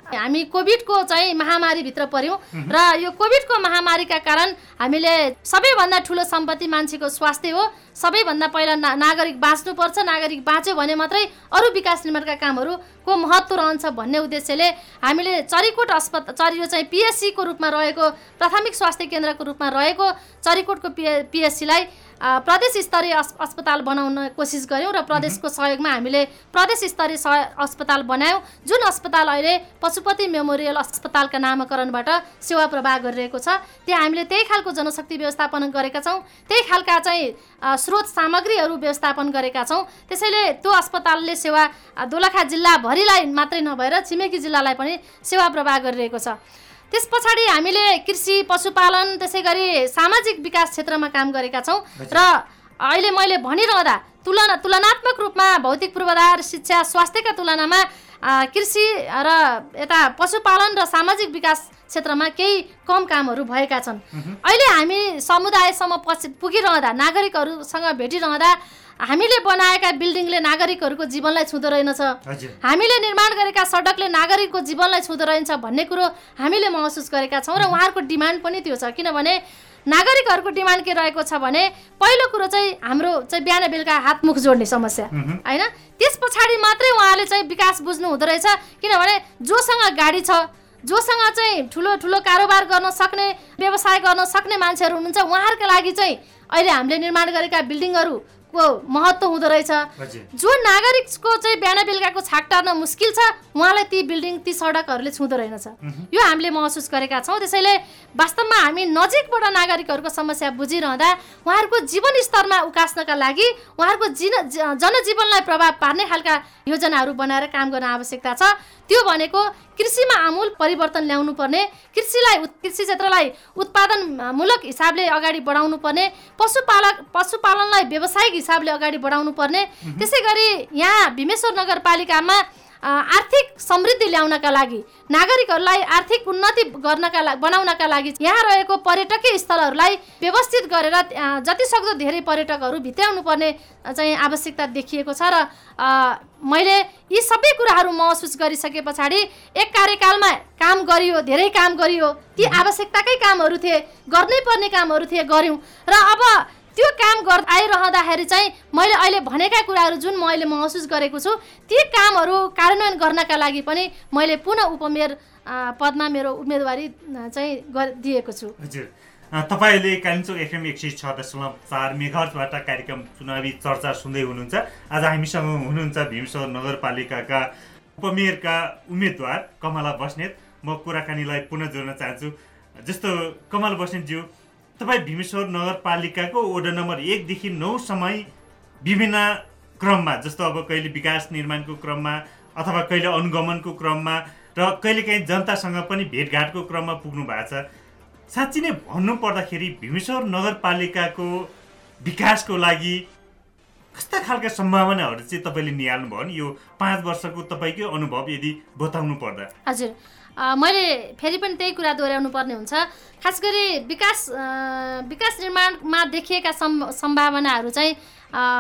हामी 0.08 0.44
कोभिडको 0.48 0.96
चाहिँ 1.04 1.34
महामारीभित्र 1.36 2.06
पऱ्यौँ 2.08 2.40
र 2.56 2.78
यो 3.04 3.12
कोभिडको 3.20 3.60
महामारीका 3.60 4.18
कारण 4.24 4.56
हामीले 4.80 5.16
सबैभन्दा 5.44 6.00
ठुलो 6.08 6.24
सम्पत्ति 6.24 6.68
मान्छेको 6.72 7.10
स्वास्थ्य 7.12 7.50
हो। 7.52 7.64
सबैभन्दा 7.92 8.48
पहिला 8.48 8.76
ना 8.80 8.96
नागरिक 8.96 9.40
बाँच्नुपर्छ 9.44 9.98
नागरिक 10.08 10.42
बाँच्यो 10.48 10.76
भने 10.80 10.96
मात्रै 10.96 11.24
अरू 11.52 11.68
विकास 11.76 12.06
निर्माणका 12.06 12.36
कामहरूको 13.08 13.16
महत्त्व 13.18 13.56
रहन्छ 13.56 13.86
भन्ने 13.96 14.20
उद्देश्यले 14.20 14.68
हामीले 15.00 15.42
चरिकोट 15.44 15.92
अस्पताल 15.92 16.34
चरि 16.36 16.60
यो 16.60 16.66
चाहिँ 16.68 16.86
पिएचसीको 16.92 17.44
रूपमा 17.44 17.70
रहेको 17.70 18.10
प्राथमिक 18.40 18.76
स्वास्थ्य 18.76 19.06
केन्द्रको 19.08 19.44
रूपमा 19.44 19.68
रहेको 19.70 20.12
चरिकोटको 20.44 20.90
पिए 20.92 21.24
पिएचसीलाई 21.32 21.84
प्रदेश 22.18 22.74
स्तरीय 22.82 23.14
अस्पताल 23.14 23.82
बनाउन 23.86 24.34
कोसिस 24.34 24.66
गऱ्यौँ 24.66 24.92
र 24.92 25.02
प्रदेशको 25.06 25.50
सहयोगमा 25.50 25.90
हामीले 25.92 26.24
प्रदेश 26.50 26.84
स्तरीय 26.90 27.18
सह 27.18 27.62
अस्पताल 27.62 28.02
बनायौँ 28.10 28.42
जुन 28.66 28.82
अस्पताल 28.90 29.28
अहिले 29.30 29.54
पशुपति 29.78 30.28
मेमोरियल 30.28 30.76
अस्पतालका 30.76 31.38
नामाकरणबाट 31.38 32.10
सेवा 32.42 32.66
प्रवाह 32.74 32.98
गरिरहेको 33.06 33.38
छ। 33.38 33.62
त्यहाँ 33.86 34.02
हामीले 34.02 34.24
त्यही 34.26 34.44
खालको 34.50 34.72
जनशक्ति 34.74 35.18
व्यवस्थापन 35.18 35.70
गरेका 35.70 36.02
छौँ 36.02 36.18
त्यही 36.50 36.62
खालका 36.66 36.98
चाहिँ 37.06 37.78
स्रोत 37.78 38.06
सामग्रीहरू 38.10 38.76
व्यवस्थापन 38.76 39.30
गरेका 39.30 39.64
छौँ। 39.70 39.86
त्यसैले 40.10 40.42
त्यो 40.58 40.72
अस्पतालले 40.74 41.36
सेवा 41.38 41.64
दोलखा 42.10 42.44
जिल्लाभरिलाई 42.98 43.26
मात्रै 43.30 43.62
नभएर 43.62 43.94
छिमेकी 44.10 44.40
जिल्लालाई 44.42 44.74
पनि 44.74 44.94
सेवा 45.22 45.48
प्रवाह 45.54 45.78
गरिरहेको 45.86 46.18
छ। 46.18 46.28
त्यस 46.92 47.06
पछाडि 47.14 47.46
हामीले 47.54 47.86
कृषि 48.08 48.36
पशुपालन 48.50 49.18
त्यसै 49.22 49.42
गरी 49.46 49.88
सामाजिक 49.88 50.38
विकास 50.42 50.70
क्षेत्रमा 50.74 51.08
काम 51.14 51.32
गरेका 51.32 51.62
छौँ 51.62 51.80
र 52.02 52.18
अहिले 52.80 53.10
मैले 53.12 53.38
भनिरहँदा 53.44 53.96
तुलना 54.26 54.56
तुलनात्मक 54.64 55.18
रूपमा 55.20 55.48
भौतिक 55.66 55.94
पूर्वाधार 55.94 56.42
शिक्षा 56.42 56.78
स्वास्थ्यका 56.84 57.32
तुलनामा 57.38 57.80
कृषि 58.24 58.86
र 59.08 59.30
यता 59.78 60.00
पशुपालन 60.18 60.72
र 60.78 60.86
सामाजिक 60.88 61.30
विकास 61.32 61.60
क्षेत्रमा 61.88 62.28
केही 62.34 62.62
कम 62.88 63.06
कामहरू 63.06 63.44
भएका 63.46 63.80
छन्। 63.80 64.00
अहिले 64.42 64.68
हामी 64.74 65.00
समुदायसम्म 65.22 65.96
पछि 66.02 66.28
पुगिरहँदा 66.42 66.92
नागरिकहरूसँग 66.94 67.86
भेटिरहँदा 67.96 68.52
हामीले 69.00 69.38
बनाएका 69.46 69.92
बिल्डिङले 70.02 70.40
नागरिकहरूको 70.42 71.06
जीवनलाई 71.06 71.46
छुँदो 71.46 71.70
रहेनछ। 71.70 72.02
हामीले 72.66 72.98
निर्माण 73.00 73.32
गरेका 73.38 73.64
सडकले 73.64 74.08
नागरिकको 74.10 74.60
जीवनलाई 74.66 75.02
छुँदो 75.06 75.26
रहेछ 75.26 75.52
भन्ने 75.62 75.84
कुरो 75.86 76.06
हामीले 76.42 76.70
महसुस 76.74 77.10
गरेका 77.14 77.40
छौँ 77.46 77.58
र 77.62 77.70
उहाँहरूको 77.70 78.02
डिमान्ड 78.10 78.42
पनि 78.42 78.60
त्यो 78.66 78.76
छ। 78.76 78.90
किनभने 78.98 79.34
नागरिकहरूको 79.88 80.50
डिमान्ड 80.52 80.84
के 80.86 80.94
रहेको 80.94 81.24
छ 81.24 81.40
भने 81.40 81.64
पहिलो 82.02 82.26
कुरो 82.32 82.48
चाहिँ 82.54 82.72
हाम्रो 82.84 83.12
चाहिँ 83.32 83.44
बिहान 83.44 83.68
बेलुका 83.72 83.98
हातमुख 84.08 84.38
जोड्ने 84.46 84.66
समस्या 84.68 85.06
होइन? 85.48 85.64
त्यस 86.00 86.16
पछाडि 86.24 86.58
मात्रै 86.62 86.90
उहाँले 86.98 87.26
चाहिँ 87.26 87.44
विकास 87.48 87.82
बुझ्नु 87.82 88.08
हुँदो 88.08 88.26
रहेछ 88.26 88.46
किनभने 88.82 89.16
जोसँग 89.44 89.84
गाडी 89.98 90.22
छ 90.22 90.32
जोसँग 90.84 91.24
चाहिँ 91.38 91.68
ठुलो 91.74 91.96
ठुलो 92.04 92.20
कारोबार 92.22 92.66
गर्न 92.68 92.90
सक्ने 92.94 93.28
व्यवसाय 93.60 94.00
गर्न 94.00 94.26
सक्ने 94.28 94.58
मान्छेहरू 94.58 94.96
हुनुहुन्छ 94.96 95.18
उहाँहरूको 95.24 95.68
लागि 95.68 95.92
चाहिँ 95.92 96.16
अहिले 96.50 96.72
हामीले 96.72 96.98
निर्माण 96.98 97.32
गरेका 97.32 97.62
बिल्डिङहरू 97.72 98.16
को 98.58 98.66
महत्त्व 98.90 99.28
हुँदो 99.28 99.48
रहेछ। 99.48 99.72
जो 100.34 100.50
नागरिकको 100.62 101.36
चाहिँ 101.38 101.58
बिहान 101.60 101.80
बेलुकाको 101.86 102.22
छाक 102.22 102.48
टार्न 102.50 102.70
मुस्किल 102.78 103.12
छ 103.12 103.20
उहाँलाई 103.54 103.84
ती 103.86 104.04
बिल्डिङ 104.04 104.38
ती 104.42 104.54
सडकहरूले 104.54 105.12
छुँदो 105.12 105.36
रहेनछ। 105.38 105.68
यो 106.14 106.22
हामीले 106.22 106.50
महसुस 106.50 106.90
गरेका 106.90 107.20
छौँ। 107.22 107.40
त्यसैले 107.40 107.74
वास्तवमा 108.16 108.58
हामी 108.64 108.84
नजिकबाट 108.92 109.44
नागरिकहरूको 109.54 110.10
समस्या 110.10 110.50
बुझिरहँदा 110.58 111.10
उहाँहरूको 111.46 111.78
जीवन 111.86 112.22
स्तरमा 112.24 112.58
उकास्नका 112.68 113.16
लागि 113.16 113.48
उहाँहरूको 113.78 114.08
जिन 114.18 114.34
जनजीवनलाई 114.82 115.42
प्रभाव 115.46 115.72
पार्ने 115.82 116.06
खालका 116.06 116.36
योजनाहरू 116.68 117.14
बनाएर 117.14 117.46
काम 117.54 117.72
गर्न 117.72 117.84
आवश्यकता 117.96 118.34
छ। 118.34 118.42
त्यो 118.90 119.04
भनेको 119.04 119.42
कृषिमा 119.80 120.16
आमूल 120.28 120.50
परिवर्तन 120.60 121.04
ल्याउनु 121.04 121.34
पर्ने 121.40 121.64
कृषिलाई 121.96 122.38
कृषि 122.46 122.84
क्षेत्रलाई 122.84 123.32
उत्पादनमूलक 123.64 124.62
हिसाबले 124.66 125.06
अगाडि 125.18 125.40
बढाउनु 125.48 125.78
पर्ने 125.86 126.06
पशुपालक 126.40 127.04
पशुपालनलाई 127.16 127.84
व्यावसायिक 127.92 128.34
हिसाबले 128.34 128.72
अगाडि 128.72 128.98
बढाउनु 129.06 129.32
पर्ने 129.40 129.64
त्यसै 130.00 130.22
गरी 130.28 130.48
यहाँ 130.82 131.10
भीमेश्वर 131.16 131.60
नगरपालिकामा 131.60 132.38
आर्थिक 132.84 133.60
समृद्धि 133.60 134.10
ल्याउनका 134.10 134.50
लागि 134.52 134.78
नागरिकहरूलाई 135.10 135.82
आर्थिक 135.98 136.28
उन्नति 136.28 136.64
गर्नका 136.78 137.22
लागि 137.22 137.40
बनाउनका 137.42 137.88
लागि 137.88 138.14
यहाँ 138.22 138.44
रहेको 138.44 138.78
पर्यटकीय 138.80 139.38
स्थलहरूलाई 139.38 139.96
व्यवस्थित 140.22 140.70
गरेर 140.74 140.96
जति 141.42 141.66
सक्दो 141.66 141.94
धेरै 141.98 142.22
पर्यटकहरू 142.22 142.80
भित्राउनु 142.80 143.22
पर्ने 143.22 143.52
चाहिँ 143.88 144.16
आवश्यकता 144.28 144.66
देखिएको 144.78 145.14
छ 145.14 145.22
र 145.34 145.46
मैले 146.44 146.78
यी 147.12 147.22
सबै 147.24 147.52
कुराहरू 147.58 147.92
महसुस 147.94 148.38
गरिसके 148.40 148.82
पछाडि 148.82 149.22
एक 149.58 149.70
कार्यकालमा 149.74 150.32
काम 150.62 150.84
गरियो 150.86 151.22
धेरै 151.24 151.50
काम 151.58 151.76
गरियो 151.76 152.12
ती 152.38 152.44
आवश्यकताकै 152.62 153.16
कामहरू 153.26 153.58
थिए 153.58 153.80
गर्नै 154.10 154.40
पर्ने 154.46 154.68
कामहरू 154.70 155.06
थिए 155.06 155.24
गऱ्यौँ। 155.26 155.58
र 155.88 155.94
अब 156.14 156.22
त्यो 156.78 156.90
काम 157.02 157.18
गर् 157.26 157.44
आइरहँदाखेरि 157.50 158.26
चाहिँ 158.30 158.50
मैले 158.78 158.94
अहिले 158.94 159.20
भनेका 159.26 159.62
कुराहरू 159.66 159.96
जुन 159.98 160.16
म 160.22 160.30
अहिले 160.30 160.46
महसुस 160.46 160.86
गरेको 160.88 161.20
छु 161.20 161.34
ती 161.66 161.78
कामहरू 161.90 162.36
कार्यान्वयन 162.54 162.98
गर्नका 163.02 163.36
लागि 163.36 163.62
पनि 163.66 163.84
मैले 164.14 164.36
पुनः 164.46 164.78
उपमेयर 164.78 165.18
पदमा 165.82 166.10
मेरो 166.14 166.32
उम्मेदवारी 166.38 166.88
चाहिँ 167.34 167.52
दिएको 168.06 168.32
छु। 168.32 168.48
हजुर। 168.62 168.86
तपाईँले 169.32 169.96
कालिम्पोङ 170.06 170.38
एफएम 170.40 170.66
एक 170.68 170.78
सय 170.78 170.90
छ 171.02 171.18
दशमलव 171.18 171.54
चार 171.66 171.94
मेघर्सबाट 171.98 172.54
कार्यक्रम 172.70 173.02
चुनावी 173.18 173.52
चर्चा 173.58 173.92
सुन्दै 173.98 174.22
हुनुहुन्छ। 174.30 174.56
आज 174.94 175.04
हामीसँग 175.04 175.48
हुनुहुन्छ 175.68 175.98
भीमसर 176.14 176.48
नगरपालिकाका 176.54 177.40
उपमेयरका 177.98 178.56
उम्मेदवार 178.94 179.40
कमला 179.62 179.92
बस्नेत। 179.98 180.32
म 180.66 180.78
कुराकानीलाई 180.86 181.40
पुनः 181.50 181.66
जोड्न 181.74 181.94
चाहन्छु। 182.00 182.30
जस्तो 182.88 183.10
कमल 183.52 183.74
बस्नेतज्यू 183.82 184.22
तपाईँ 184.80 185.00
भीमेश्वर 185.06 185.48
नगरपालिकाको 185.50 186.42
वडा 186.54 186.72
नम्बर 186.72 187.00
एकदेखि 187.14 187.50
नौसम्म 187.50 188.06
विभिन्न 188.82 189.18
क्रममा 189.82 190.16
जस्तो 190.22 190.44
अब 190.44 190.58
कहिले 190.70 190.90
विकास 190.94 191.28
निर्माणको 191.32 191.76
क्रममा 191.84 192.14
अथवा 192.58 192.82
कहिले 192.90 193.08
अनुगमनको 193.10 193.74
क्रममा 193.82 194.16
र 194.58 194.70
कहिलेकाहीँ 194.84 195.26
जनतासँग 195.26 195.78
पनि 195.90 196.04
भेटघाटको 196.14 196.62
क्रममा 196.70 196.94
पुग्नु 197.02 197.24
भएको 197.26 197.50
छ। 197.50 197.66
साँच्ची 198.30 198.62
नै 198.62 198.72
भन्नु 198.86 199.16
पर्दाखेरि 199.18 199.70
भीमेश्वर 199.82 200.24
नगरपालिकाको 200.30 201.28
विकासको 202.02 202.58
लागि 202.58 202.96
कस्ता 203.96 204.20
खालका 204.24 204.50
सम्भावनाहरू 204.58 205.24
चाहिँ 205.26 205.44
तपाईँले 205.44 205.72
निहाल्नुभयो 205.74 206.24
नि 206.24 206.34
यो 206.38 206.48
पाँच 206.80 207.04
वर्षको 207.06 207.42
तपाईँकै 207.54 207.86
अनुभव 207.98 208.30
यदि 208.30 208.52
बताउनु 208.78 209.16
पर्दा? 209.22 209.46
हजुर। 209.68 209.90
मैले 210.38 211.18
फेरि 211.18 211.38
पनि 211.42 211.56
त्यही 211.58 211.72
कुरा 211.74 211.94
दोहोऱ्याउनु 211.98 212.30
पर्ने 212.30 212.54
हुन्छ। 212.54 212.74
खास 213.24 213.42
गरी 213.42 213.66
विकास 213.90 214.20
विकास 215.10 215.40
निर्माणमा 215.42 216.04
देखिएका 216.14 216.52
सम्भावनाहरू 216.94 217.70
चाहिँ 217.70 217.96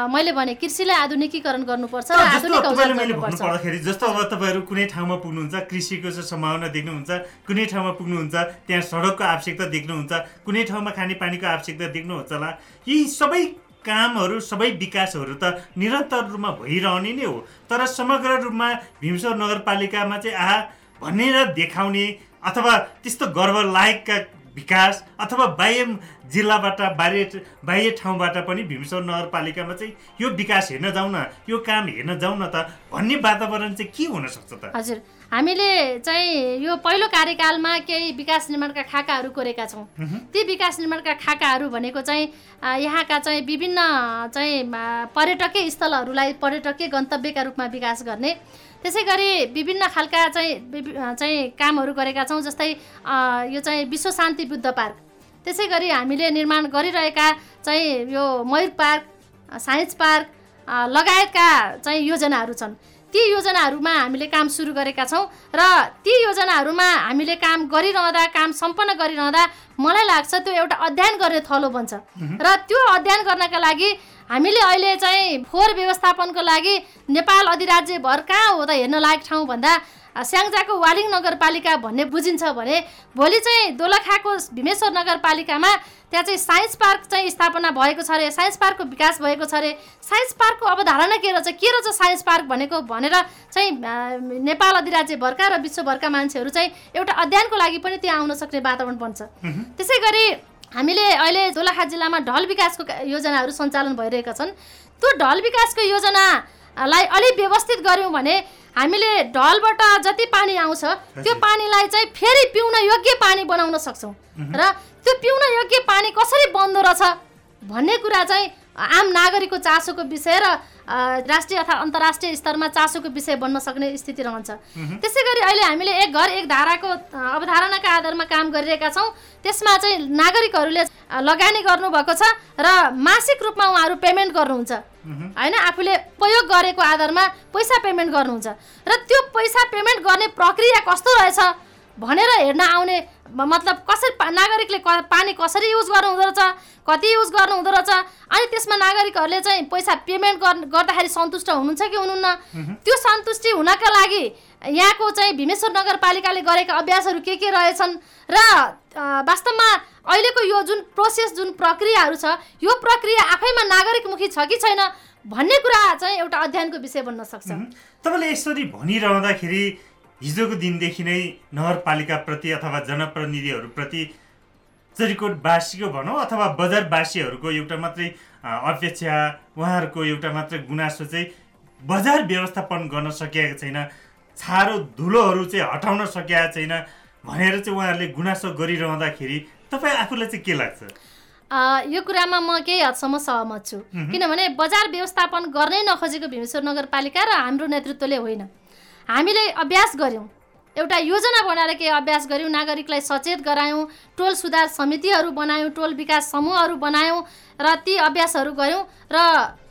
मैले 0.10 0.31
भने 0.31 0.53
कृषिलाई 0.57 0.98
आधुनिकीकरण 0.98 1.63
गर्नुपर्छ 1.69 2.10
पर्दाखेरि 2.12 3.79
जस्तो 3.86 4.05
अब 4.07 4.17
तपाईँहरू 4.34 4.62
कुनै 4.65 4.86
ठाउँमा 4.89 5.15
पुग्नुहुन्छ 5.22 5.55
कृषिको 5.69 6.10
चाहिँ 6.10 6.25
सम्भावना 6.25 6.67
देख्नुहुन्छ 6.74 7.12
कुनै 7.46 7.65
ठाउँमा 7.69 7.91
पुग्नुहुन्छ 8.00 8.36
त्यहाँ 8.65 8.81
सडकको 8.81 9.24
आवश्यकता 9.24 9.65
देख्नुहुन्छ 9.75 10.12
कुनै 10.46 10.63
ठाउँमा 10.72 10.91
खानेपानीको 10.98 11.46
आवश्यकता 11.46 11.88
देख्नुहुन्छ 11.93 12.31
होला 12.34 12.50
यी 12.88 12.98
सबै 13.13 13.43
कामहरू 13.86 14.39
सबै 14.43 14.69
विकासहरू 14.81 15.36
त 15.36 15.62
निरन्तर 15.77 16.25
रूपमा 16.31 16.50
भइरहने 16.60 17.12
नै 17.13 17.25
हो। 17.27 17.38
तर 17.69 17.86
समग्र 17.86 18.31
रूपमा 18.43 18.67
भीमसर 19.03 19.36
नगरपालिकामा 19.38 20.17
चाहिँ 20.17 20.36
आहा 20.36 20.57
भनेर 21.01 21.53
देखाउने 21.53 22.05
अथवा 22.45 22.77
त्यस्तो 23.03 23.27
गर्व 23.37 23.61
लायकका 23.73 24.17
विकास 24.57 25.03
अथवा 25.21 25.45
बाह्य 25.57 25.85
जिल्लाबाट 26.33 26.79
बाह्य 26.97 27.41
बाह्य 27.65 27.89
ठाउँबाट 27.99 28.37
पनि 28.47 28.63
भीमसर 28.69 29.03
नगरपालिकामा 29.03 29.73
चाहिँ 29.73 29.93
यो 30.21 30.29
विकास 30.39 30.71
हेर्न 30.71 30.91
जाउँ 30.93 31.11
न 31.11 31.23
यो 31.49 31.57
काम 31.67 31.87
हेर्न 31.87 32.17
जाउँ 32.19 32.37
न 32.39 32.49
त 32.55 32.65
भन्ने 32.93 33.15
वातावरण 33.21 33.73
चाहिँ 33.73 33.91
के 33.93 34.05
हुनसक्छ 34.13 34.53
त? 34.53 34.71
हजुर 34.75 34.97
हामीले 35.31 35.99
चाहिँ 35.99 36.57
यो 36.65 36.75
पहिलो 36.81 37.07
कार्यकालमा 37.13 37.77
केही 37.85 38.11
विकास 38.17 38.49
निर्माणका 38.49 38.81
खाकाहरू 38.91 39.29
कोरेका 39.37 39.65
छौँ। 39.67 39.85
ती 40.33 40.43
विकास 40.43 40.79
निर्माणका 40.79 41.13
खाकाहरू 41.21 41.69
भनेको 41.69 42.01
चाहिँ 42.01 42.25
यहाँका 42.83 43.19
चाहिँ 43.19 43.41
विभिन्न 43.45 43.79
चाहिँ 44.33 44.63
पर्यटकीय 45.15 45.69
स्थलहरूलाई 45.69 46.33
पर्यटकीय 46.41 46.87
गन्तव्यका 46.87 47.41
रूपमा 47.43 47.65
विकास 47.71 48.03
गर्ने 48.03 48.35
त्यसै 48.84 49.03
गरी 49.03 49.29
विभिन्न 49.53 49.88
खालका 49.96 50.27
चाहिँ 50.29 50.53
चाहिँ 51.19 51.38
कामहरू 51.60 51.93
गरेका 51.93 52.24
छौँ 52.24 52.41
जस्तै 52.41 52.69
यो 53.53 53.60
चाहिँ 53.60 53.86
विश्व 53.89 54.12
शान्ति 54.12 54.46
बुद्ध 54.46 54.67
पार्क। 54.69 54.96
त्यसै 55.46 55.67
गरी 55.67 55.89
हामीले 55.89 56.29
निर्माण 56.31 56.65
गरिरहेका 56.67 57.27
चाहिँ 57.65 58.12
यो 58.13 58.25
मयूर 58.43 58.69
पार्क 58.77 59.01
साइन्स 59.60 59.93
पार्क 59.96 60.25
लगायतका 60.67 61.50
चाहिँ 61.84 62.01
योजनाहरू 62.03 62.53
छन्। 62.53 62.75
ती 63.13 63.22
योजनाहरूमा 63.31 63.91
हामीले 63.93 64.25
काम 64.27 64.48
सुरु 64.51 64.74
गरेका 64.75 65.03
छौँ 65.07 65.24
र 65.55 65.62
ती 66.03 66.13
योजनाहरूमा 66.24 66.88
हामीले 67.07 67.36
काम 67.39 67.60
गरिरहँदा 67.72 68.25
काम 68.36 68.51
सम्पन्न 68.51 68.93
गरिरहँदा 69.00 69.43
मलाई 69.79 70.05
लाग्छ 70.05 70.34
त्यो 70.36 70.53
एउटा 70.53 70.75
अध्ययन 70.75 71.15
गर्ने 71.15 71.39
थलो 71.48 71.69
बन्छ। 71.72 71.93
र 72.43 72.48
त्यो 72.67 72.79
अध्ययन 72.93 73.22
गर्नका 73.24 73.60
लागि 73.60 73.89
हामीले 74.29 74.62
अहिले 74.62 74.96
चाहिँ 74.96 75.43
फोहोर 75.51 75.74
व्यवस्थापनको 75.75 76.41
लागि 76.41 76.75
नेपाल 77.10 77.46
अधिराज्यभर 77.48 78.22
कहाँ 78.27 78.51
हो 78.53 78.65
त 78.65 78.72
हेर्न 78.72 79.00
लायक 79.00 79.22
ठाउँ 79.25 79.46
भन्दा 79.48 79.74
स्याङ्जाको 80.17 80.74
वालिङ 80.81 81.07
नगरपालिका 81.13 81.75
भन्ने 81.77 82.05
बुझिन्छ 82.10 82.43
भने 82.57 82.77
भोलि 83.15 83.39
चाहिँ 83.39 83.72
दोलखाको 83.77 84.31
भीमेश्वर 84.57 84.91
नगरपालिकामा 84.91 85.72
त्यहाँ 86.12 86.24
चाहिँ 86.24 86.38
साइन्स 86.39 86.75
पार्क 86.81 87.01
चाहिँ 87.12 87.29
स्थापना 87.29 87.69
भएको 87.72 88.01
छ 88.01 88.12
अरे। 88.12 88.31
साइन्स 88.31 88.57
पार्कको 88.57 88.84
विकास 88.89 89.22
भएको 89.22 89.46
छ 89.46 89.53
अरे। 89.53 89.72
साइन्स 90.01 90.34
पार्कको 90.39 90.65
अवधारणा 90.65 91.17
के 91.22 91.31
रहेछ? 91.31 91.48
के 91.62 91.69
रहेछ 91.69 91.96
साइन्स 91.96 92.22
पार्क 92.24 92.46
भनेको 92.50 92.81
भनेर 92.89 93.15
चाहिँ 93.53 93.72
नेपाल 94.50 94.74
अधिराज्यभरका 94.81 95.48
र 95.48 95.62
विश्वभरका 95.62 96.10
मान्छेहरू 96.10 96.50
चाहिँ 96.50 96.72
एउटा 96.96 97.13
अध्ययनको 97.13 97.55
लागि 97.55 97.77
पनि 97.77 97.98
त्यहाँ 98.01 98.17
आउन 98.19 98.34
सक्ने 98.34 98.60
वातावरण 98.60 98.98
बन्छ। 98.98 99.22
त्यसै 99.77 99.98
गरी 100.01 100.25
हामीले 100.71 101.05
अहिले 101.13 101.50
दोलखा 101.51 101.83
जिल्लामा 101.91 102.19
ढल 102.27 102.45
विकासको 102.45 102.83
योजनाहरू 103.07 103.51
सञ्चालन 103.51 103.93
भइरहेका 103.95 104.33
छन्। 104.33 104.51
त्यो 105.01 105.09
ढल 105.17 105.41
विकासको 105.41 105.82
योजनालाई 105.82 107.03
अलिक 107.17 107.34
व्यवस्थित 107.39 107.80
गऱ्यौँ 107.88 108.12
भने 108.12 108.36
हामीले 108.75 109.12
ढलबाट 109.34 109.82
जति 110.06 110.25
पानी 110.27 110.56
आउँछ 110.58 110.84
त्यो 111.23 111.34
पानीलाई 111.39 111.88
चाहिँ 111.88 112.08
फेरि 112.13 112.43
पिउन 112.53 112.75
योग्य 112.84 113.13
पानी 113.21 113.43
बनाउन 113.47 113.77
सक्छौँ। 113.80 114.13
र 114.38 114.62
त्यो 115.03 115.13
पिउन 115.23 115.43
योग्य 115.53 115.80
पानी 115.88 116.12
कसरी 116.13 116.51
बन्दो 116.51 116.82
रहेछ 116.82 117.01
भन्ने 117.63 117.97
कुरा 117.97 118.23
चाहिँ 118.23 118.47
आम 118.77 119.06
नागरिकको 119.10 119.58
चासोको 119.58 120.03
विषय 120.06 120.39
र 120.39 120.45
राष्ट्रिय 120.88 121.60
अथवा 121.60 121.76
अन्तर्राष्ट्रिय 121.84 122.36
स्तरमा 122.36 122.67
चासोको 122.71 123.10
विषय 123.12 123.36
बन्न 123.36 123.60
सक्ने 123.60 123.88
स्थिति 123.97 124.23
रहन्छ। 124.23 124.50
त्यसै 125.04 125.21
गरी 125.28 125.41
अहिले 125.43 125.63
हामीले 125.63 125.93
एक 126.04 126.13
घर 126.15 126.30
एक 126.32 126.47
धाराको 126.47 126.88
अवधारणाका 127.12 127.89
आधारमा 127.91 128.26
काम 128.32 128.52
गरिरहेका 128.56 128.89
छौँ। 128.89 129.08
त्यसमा 129.43 129.78
चाहिँ 129.78 130.08
नागरिकहरूले 130.08 130.84
लगानी 131.21 131.62
गर्नुभएको 131.67 132.13
छ 132.13 132.23
र 132.56 132.67
मासिक 132.95 133.43
रूपमा 133.43 133.65
उहाँहरू 133.67 133.95
पेमेन्ट 134.00 134.32
गर्नुहुन्छ। 134.32 134.71
होइन 135.36 135.54
आफूले 135.67 135.93
प्रयोग 136.15 136.45
गरेको 136.47 136.82
आधारमा 136.82 137.23
पैसा 137.52 137.78
पेमेन्ट 137.84 138.12
गर्नुहुन्छ। 138.12 138.47
र 138.88 138.91
त्यो 139.08 139.19
पैसा 139.36 139.62
पेमेन्ट 139.71 140.00
गर्ने 140.08 140.28
प्रक्रिया 140.39 140.80
कस्तो 140.88 141.12
रहेछ? 141.19 141.39
भनेर 141.99 142.29
हेर्न 142.39 142.62
आउने 142.62 142.97
मतलब 143.27 143.75
कसरी 143.89 144.31
नागरिकले 144.31 144.79
पानी 145.12 145.33
कसरी 145.33 145.71
युज 145.71 145.88
गर्नु 145.89 146.10
हुँदो 146.10 146.23
रहेछ 146.23 146.39
कति 146.88 147.13
युज 147.13 147.29
गर्नु 147.36 147.55
हुँदो 147.55 147.71
रहेछ 147.71 147.89
अनि 147.89 148.45
त्यसमा 148.51 148.75
नागरिकहरूले 148.77 149.39
चाहिँ 149.41 149.63
पैसा 149.71 149.93
पेमेन्ट 150.05 150.39
गर्दाखेरि 150.73 151.10
सन्तुष्ट 151.10 151.49
हुनुहुन्छ 151.49 151.81
कि 151.81 151.97
हुनुहुन्न? 151.97 152.27
त्यो 152.86 152.95
सन्तुष्टि 152.97 153.49
हुनका 153.49 153.89
लागि 153.89 154.23
यहाँको 154.77 155.10
चाहिँ 155.12 155.33
भीमेश्वर 155.38 155.71
नगरपालिकाले 155.77 156.41
गरेका 156.41 156.73
अभ्यासहरू 156.77 157.19
के 157.25 157.36
के 157.36 157.49
रहेछन्? 157.49 157.97
र 158.29 158.38
वास्तवमा 159.27 159.69
अहिलेको 160.07 160.41
यो 160.47 160.62
जुन 160.63 160.79
प्रोसेस 160.95 161.36
जुन 161.36 161.51
प्रक्रियाहरू 161.60 162.15
छ 162.15 162.38
यो 162.63 162.71
प्रक्रिया 162.79 163.23
आफैमा 163.36 163.63
नागरिकमुखी 163.73 164.27
छ 164.27 164.47
कि 164.47 164.55
छैन 164.55 164.81
भन्ने 165.25 165.57
कुरा 165.60 165.81
चाहिँ 165.95 166.17
एउटा 166.17 166.38
अध्ययनको 166.39 166.77
विषय 166.79 167.01
बन्न 167.03 167.23
सक्छ। 167.27 167.51
तपाईँले 167.99 168.31
यसरी 168.31 168.63
भनिरहँदाखेरि 168.71 169.63
हिजोको 170.21 170.56
दिनदेखि 170.62 171.03
नै 171.03 171.19
नगरपालिकाप्रति 171.53 172.51
अथवा 172.51 172.80
जनप्रतिनिधिहरूप्रति 172.89 174.01
चरिकोटवासीको 174.95 175.88
भनौँ 175.93 176.15
अथवा 176.21 176.47
बजारवासीहरूको 176.60 177.51
एउटा 177.51 177.77
मात्रै 177.77 178.08
अपेक्षा 178.43 179.15
उहाँहरूको 179.58 180.06
एउटा 180.06 180.32
मात्रै 180.34 180.60
गुनासो 180.69 181.06
चाहिँ 181.06 181.25
बजार 181.82 182.23
व्यवस्थापन 182.27 182.88
गर्न 182.93 183.10
सकेका 183.13 183.58
छैन 183.62 183.77
छारो 184.38 184.77
धुलोहरू 184.97 185.45
चाहिँ 185.45 185.69
हटाउन 185.73 186.06
सकेका 186.15 186.47
छैन 186.56 186.73
भनेर 187.25 187.60
चाहिँ 187.60 187.77
उहाँहरूले 187.77 188.08
गुनासो 188.17 188.53
गरिरहँदाखेरि 188.58 189.38
तपाईँ 189.71 189.95
आफूलाई 190.01 190.27
चाहिँ 190.27 190.43
के 190.43 190.53
लाग्छ? 190.53 190.82
यो 191.93 192.01
कुरामा 192.01 192.39
म 192.39 192.60
केही 192.65 192.82
हदसम्म 192.82 193.17
सहमत 193.21 193.65
छु। 193.65 193.77
किनभने 193.93 194.47
बजार 194.58 194.89
व्यवस्थापन 194.91 195.51
गर्नै 195.53 195.82
नखोजेको 195.86 196.27
भीमेश्वर 196.27 196.63
नगरपालिका 196.63 197.23
र 197.23 197.32
हाम्रो 197.38 197.65
नेतृत्वले 197.67 198.17
होइन। 198.17 198.43
हामीले 199.10 199.50
अभ्यास 199.58 199.96
गऱ्यौँ। 199.96 200.26
एउटा 200.76 200.98
योजना 201.00 201.41
बनाएर 201.48 201.74
केही 201.74 201.89
अभ्यास 201.91 202.28
गऱ्यौँ 202.30 202.50
नागरिकलाई 202.50 203.02
सचेत 203.02 203.39
गरायौँ 203.41 203.86
टोल 204.17 204.34
सुधार 204.36 204.67
समितिहरू 204.70 205.32
बनायौँ 205.32 205.70
टोल 205.72 205.93
विकास 205.96 206.32
समूहहरू 206.32 206.76
बनायौँ 206.78 207.24
र 207.60 207.76
ती 207.86 207.96
अभ्यासहरू 208.04 208.52
गऱ्यौँ 208.54 208.84
र 209.12 209.17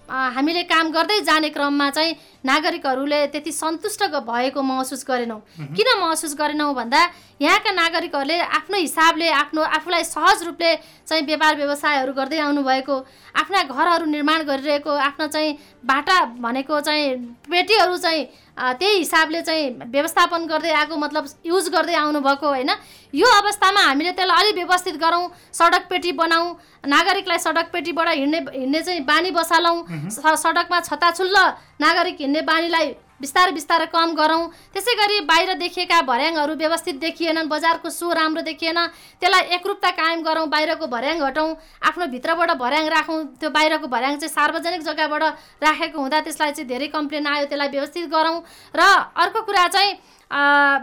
हामीले 0.08 0.62
काम 0.64 0.90
गर्दै 0.90 1.20
जाने 1.20 1.48
क्रममा 1.50 1.90
चाहिँ 1.90 2.14
नागरिकहरूले 2.44 3.26
त्यति 3.26 3.52
सन्तुष्ट 3.52 4.02
भएको 4.22 4.62
महसुस 4.62 5.04
गरेनौँ। 5.08 5.40
किन 5.74 5.88
महसुस 6.00 6.34
गरेनौँ 6.38 6.74
भन्दा 6.74 7.00
यहाँका 7.40 7.70
नागरिकहरूले 7.72 8.38
आफ्नो 8.40 8.78
हिसाबले 8.78 9.28
आफ्नो 9.30 9.62
आफूलाई 9.76 10.04
सहज 10.06 10.42
रूपले 10.46 10.74
चाहिँ 11.06 11.26
व्यापार 11.26 11.56
व्यवसायहरू 11.56 12.12
गर्दै 12.12 12.38
आउनुभएको 12.38 12.96
आफ्ना 13.36 13.62
घरहरू 13.64 14.04
निर्माण 14.06 14.42
गरिरहेको 14.46 14.90
आफ्नो 14.90 15.26
चाहिँ 15.26 15.58
बाटा 15.84 16.24
भनेको 16.38 16.80
चाहिँ 16.80 17.16
पेटीहरू 17.50 17.96
चाहिँ 17.96 18.24
त्यही 18.56 18.98
हिसाबले 18.98 19.40
चाहिँ 19.42 19.70
व्यवस्थापन 19.92 20.46
गर्दै 20.46 20.70
आएको 20.72 20.96
मतलब 20.96 21.26
युज 21.46 21.68
गर्दै 21.68 21.94
आउनुभएको 21.94 22.46
होइन। 22.46 22.70
यो 23.14 23.26
अवस्थामा 23.32 23.80
हामीले 23.80 24.12
त्यसलाई 24.12 24.42
अलिक 24.42 24.54
व्यवस्थित 24.54 24.96
गरौँ 24.96 25.28
सडक 25.52 25.86
पेटी 25.90 26.12
बनाऊ 26.12 26.54
नागरिकलाई 26.88 27.38
सडक 27.38 27.68
पेटीबाट 27.72 28.08
हिँड्ने 28.08 28.38
हिँड्ने 28.56 28.82
चाहिँ 28.82 29.04
बानी 29.04 29.30
बसालौँ 29.30 29.76
सडकमा 30.10 30.80
छताछुल्ल 30.80 31.36
नागरिक 31.80 32.16
हिँड्ने 32.20 32.42
बानीलाई 32.42 32.94
बिस्तारै 33.16 33.52
बिस्तारै 33.56 33.86
कम 33.88 34.12
गरौँ। 34.12 34.42
त्यसै 34.76 34.92
गरी 34.92 35.20
बाहिर 35.24 35.52
देखिएका 35.56 36.00
भर्याङहरू 36.04 36.54
व्यवस्थित 36.54 36.96
देखिएनन् 37.00 37.48
बजारको 37.48 37.88
सो 37.88 38.12
राम्रो 38.12 38.42
देखिएन। 38.44 38.76
त्यसलाई 39.20 39.56
एकरूपता 39.56 39.90
कायम 39.96 40.20
गरौँ 40.20 40.46
बाहिरको 40.52 40.86
भर्याङ 40.86 41.24
हटाउँ 41.24 41.56
आफ्नो 41.80 42.06
भित्रबाट 42.12 42.50
भर्याङ 42.60 42.84
राखौँ। 42.92 43.40
त्यो 43.40 43.48
बाहिरको 43.56 43.88
भर्याङ 43.88 44.20
चाहिँ 44.20 44.34
सार्वजनिक 44.36 44.82
जग्गाबाट 44.84 45.24
राखेको 45.64 45.96
हुँदा 45.96 46.20
त्यसलाई 46.28 46.52
चाहिँ 46.52 46.68
धेरै 46.68 46.88
कम्प्लेन 46.92 47.26
आयो 47.26 47.48
त्यसलाई 47.48 47.68
व्यवस्थित 47.72 48.04
गरौँ। 48.12 48.36
र 48.76 48.80
अर्को 49.16 49.40
कुरा 49.48 49.66
चाहिँ 49.72 49.92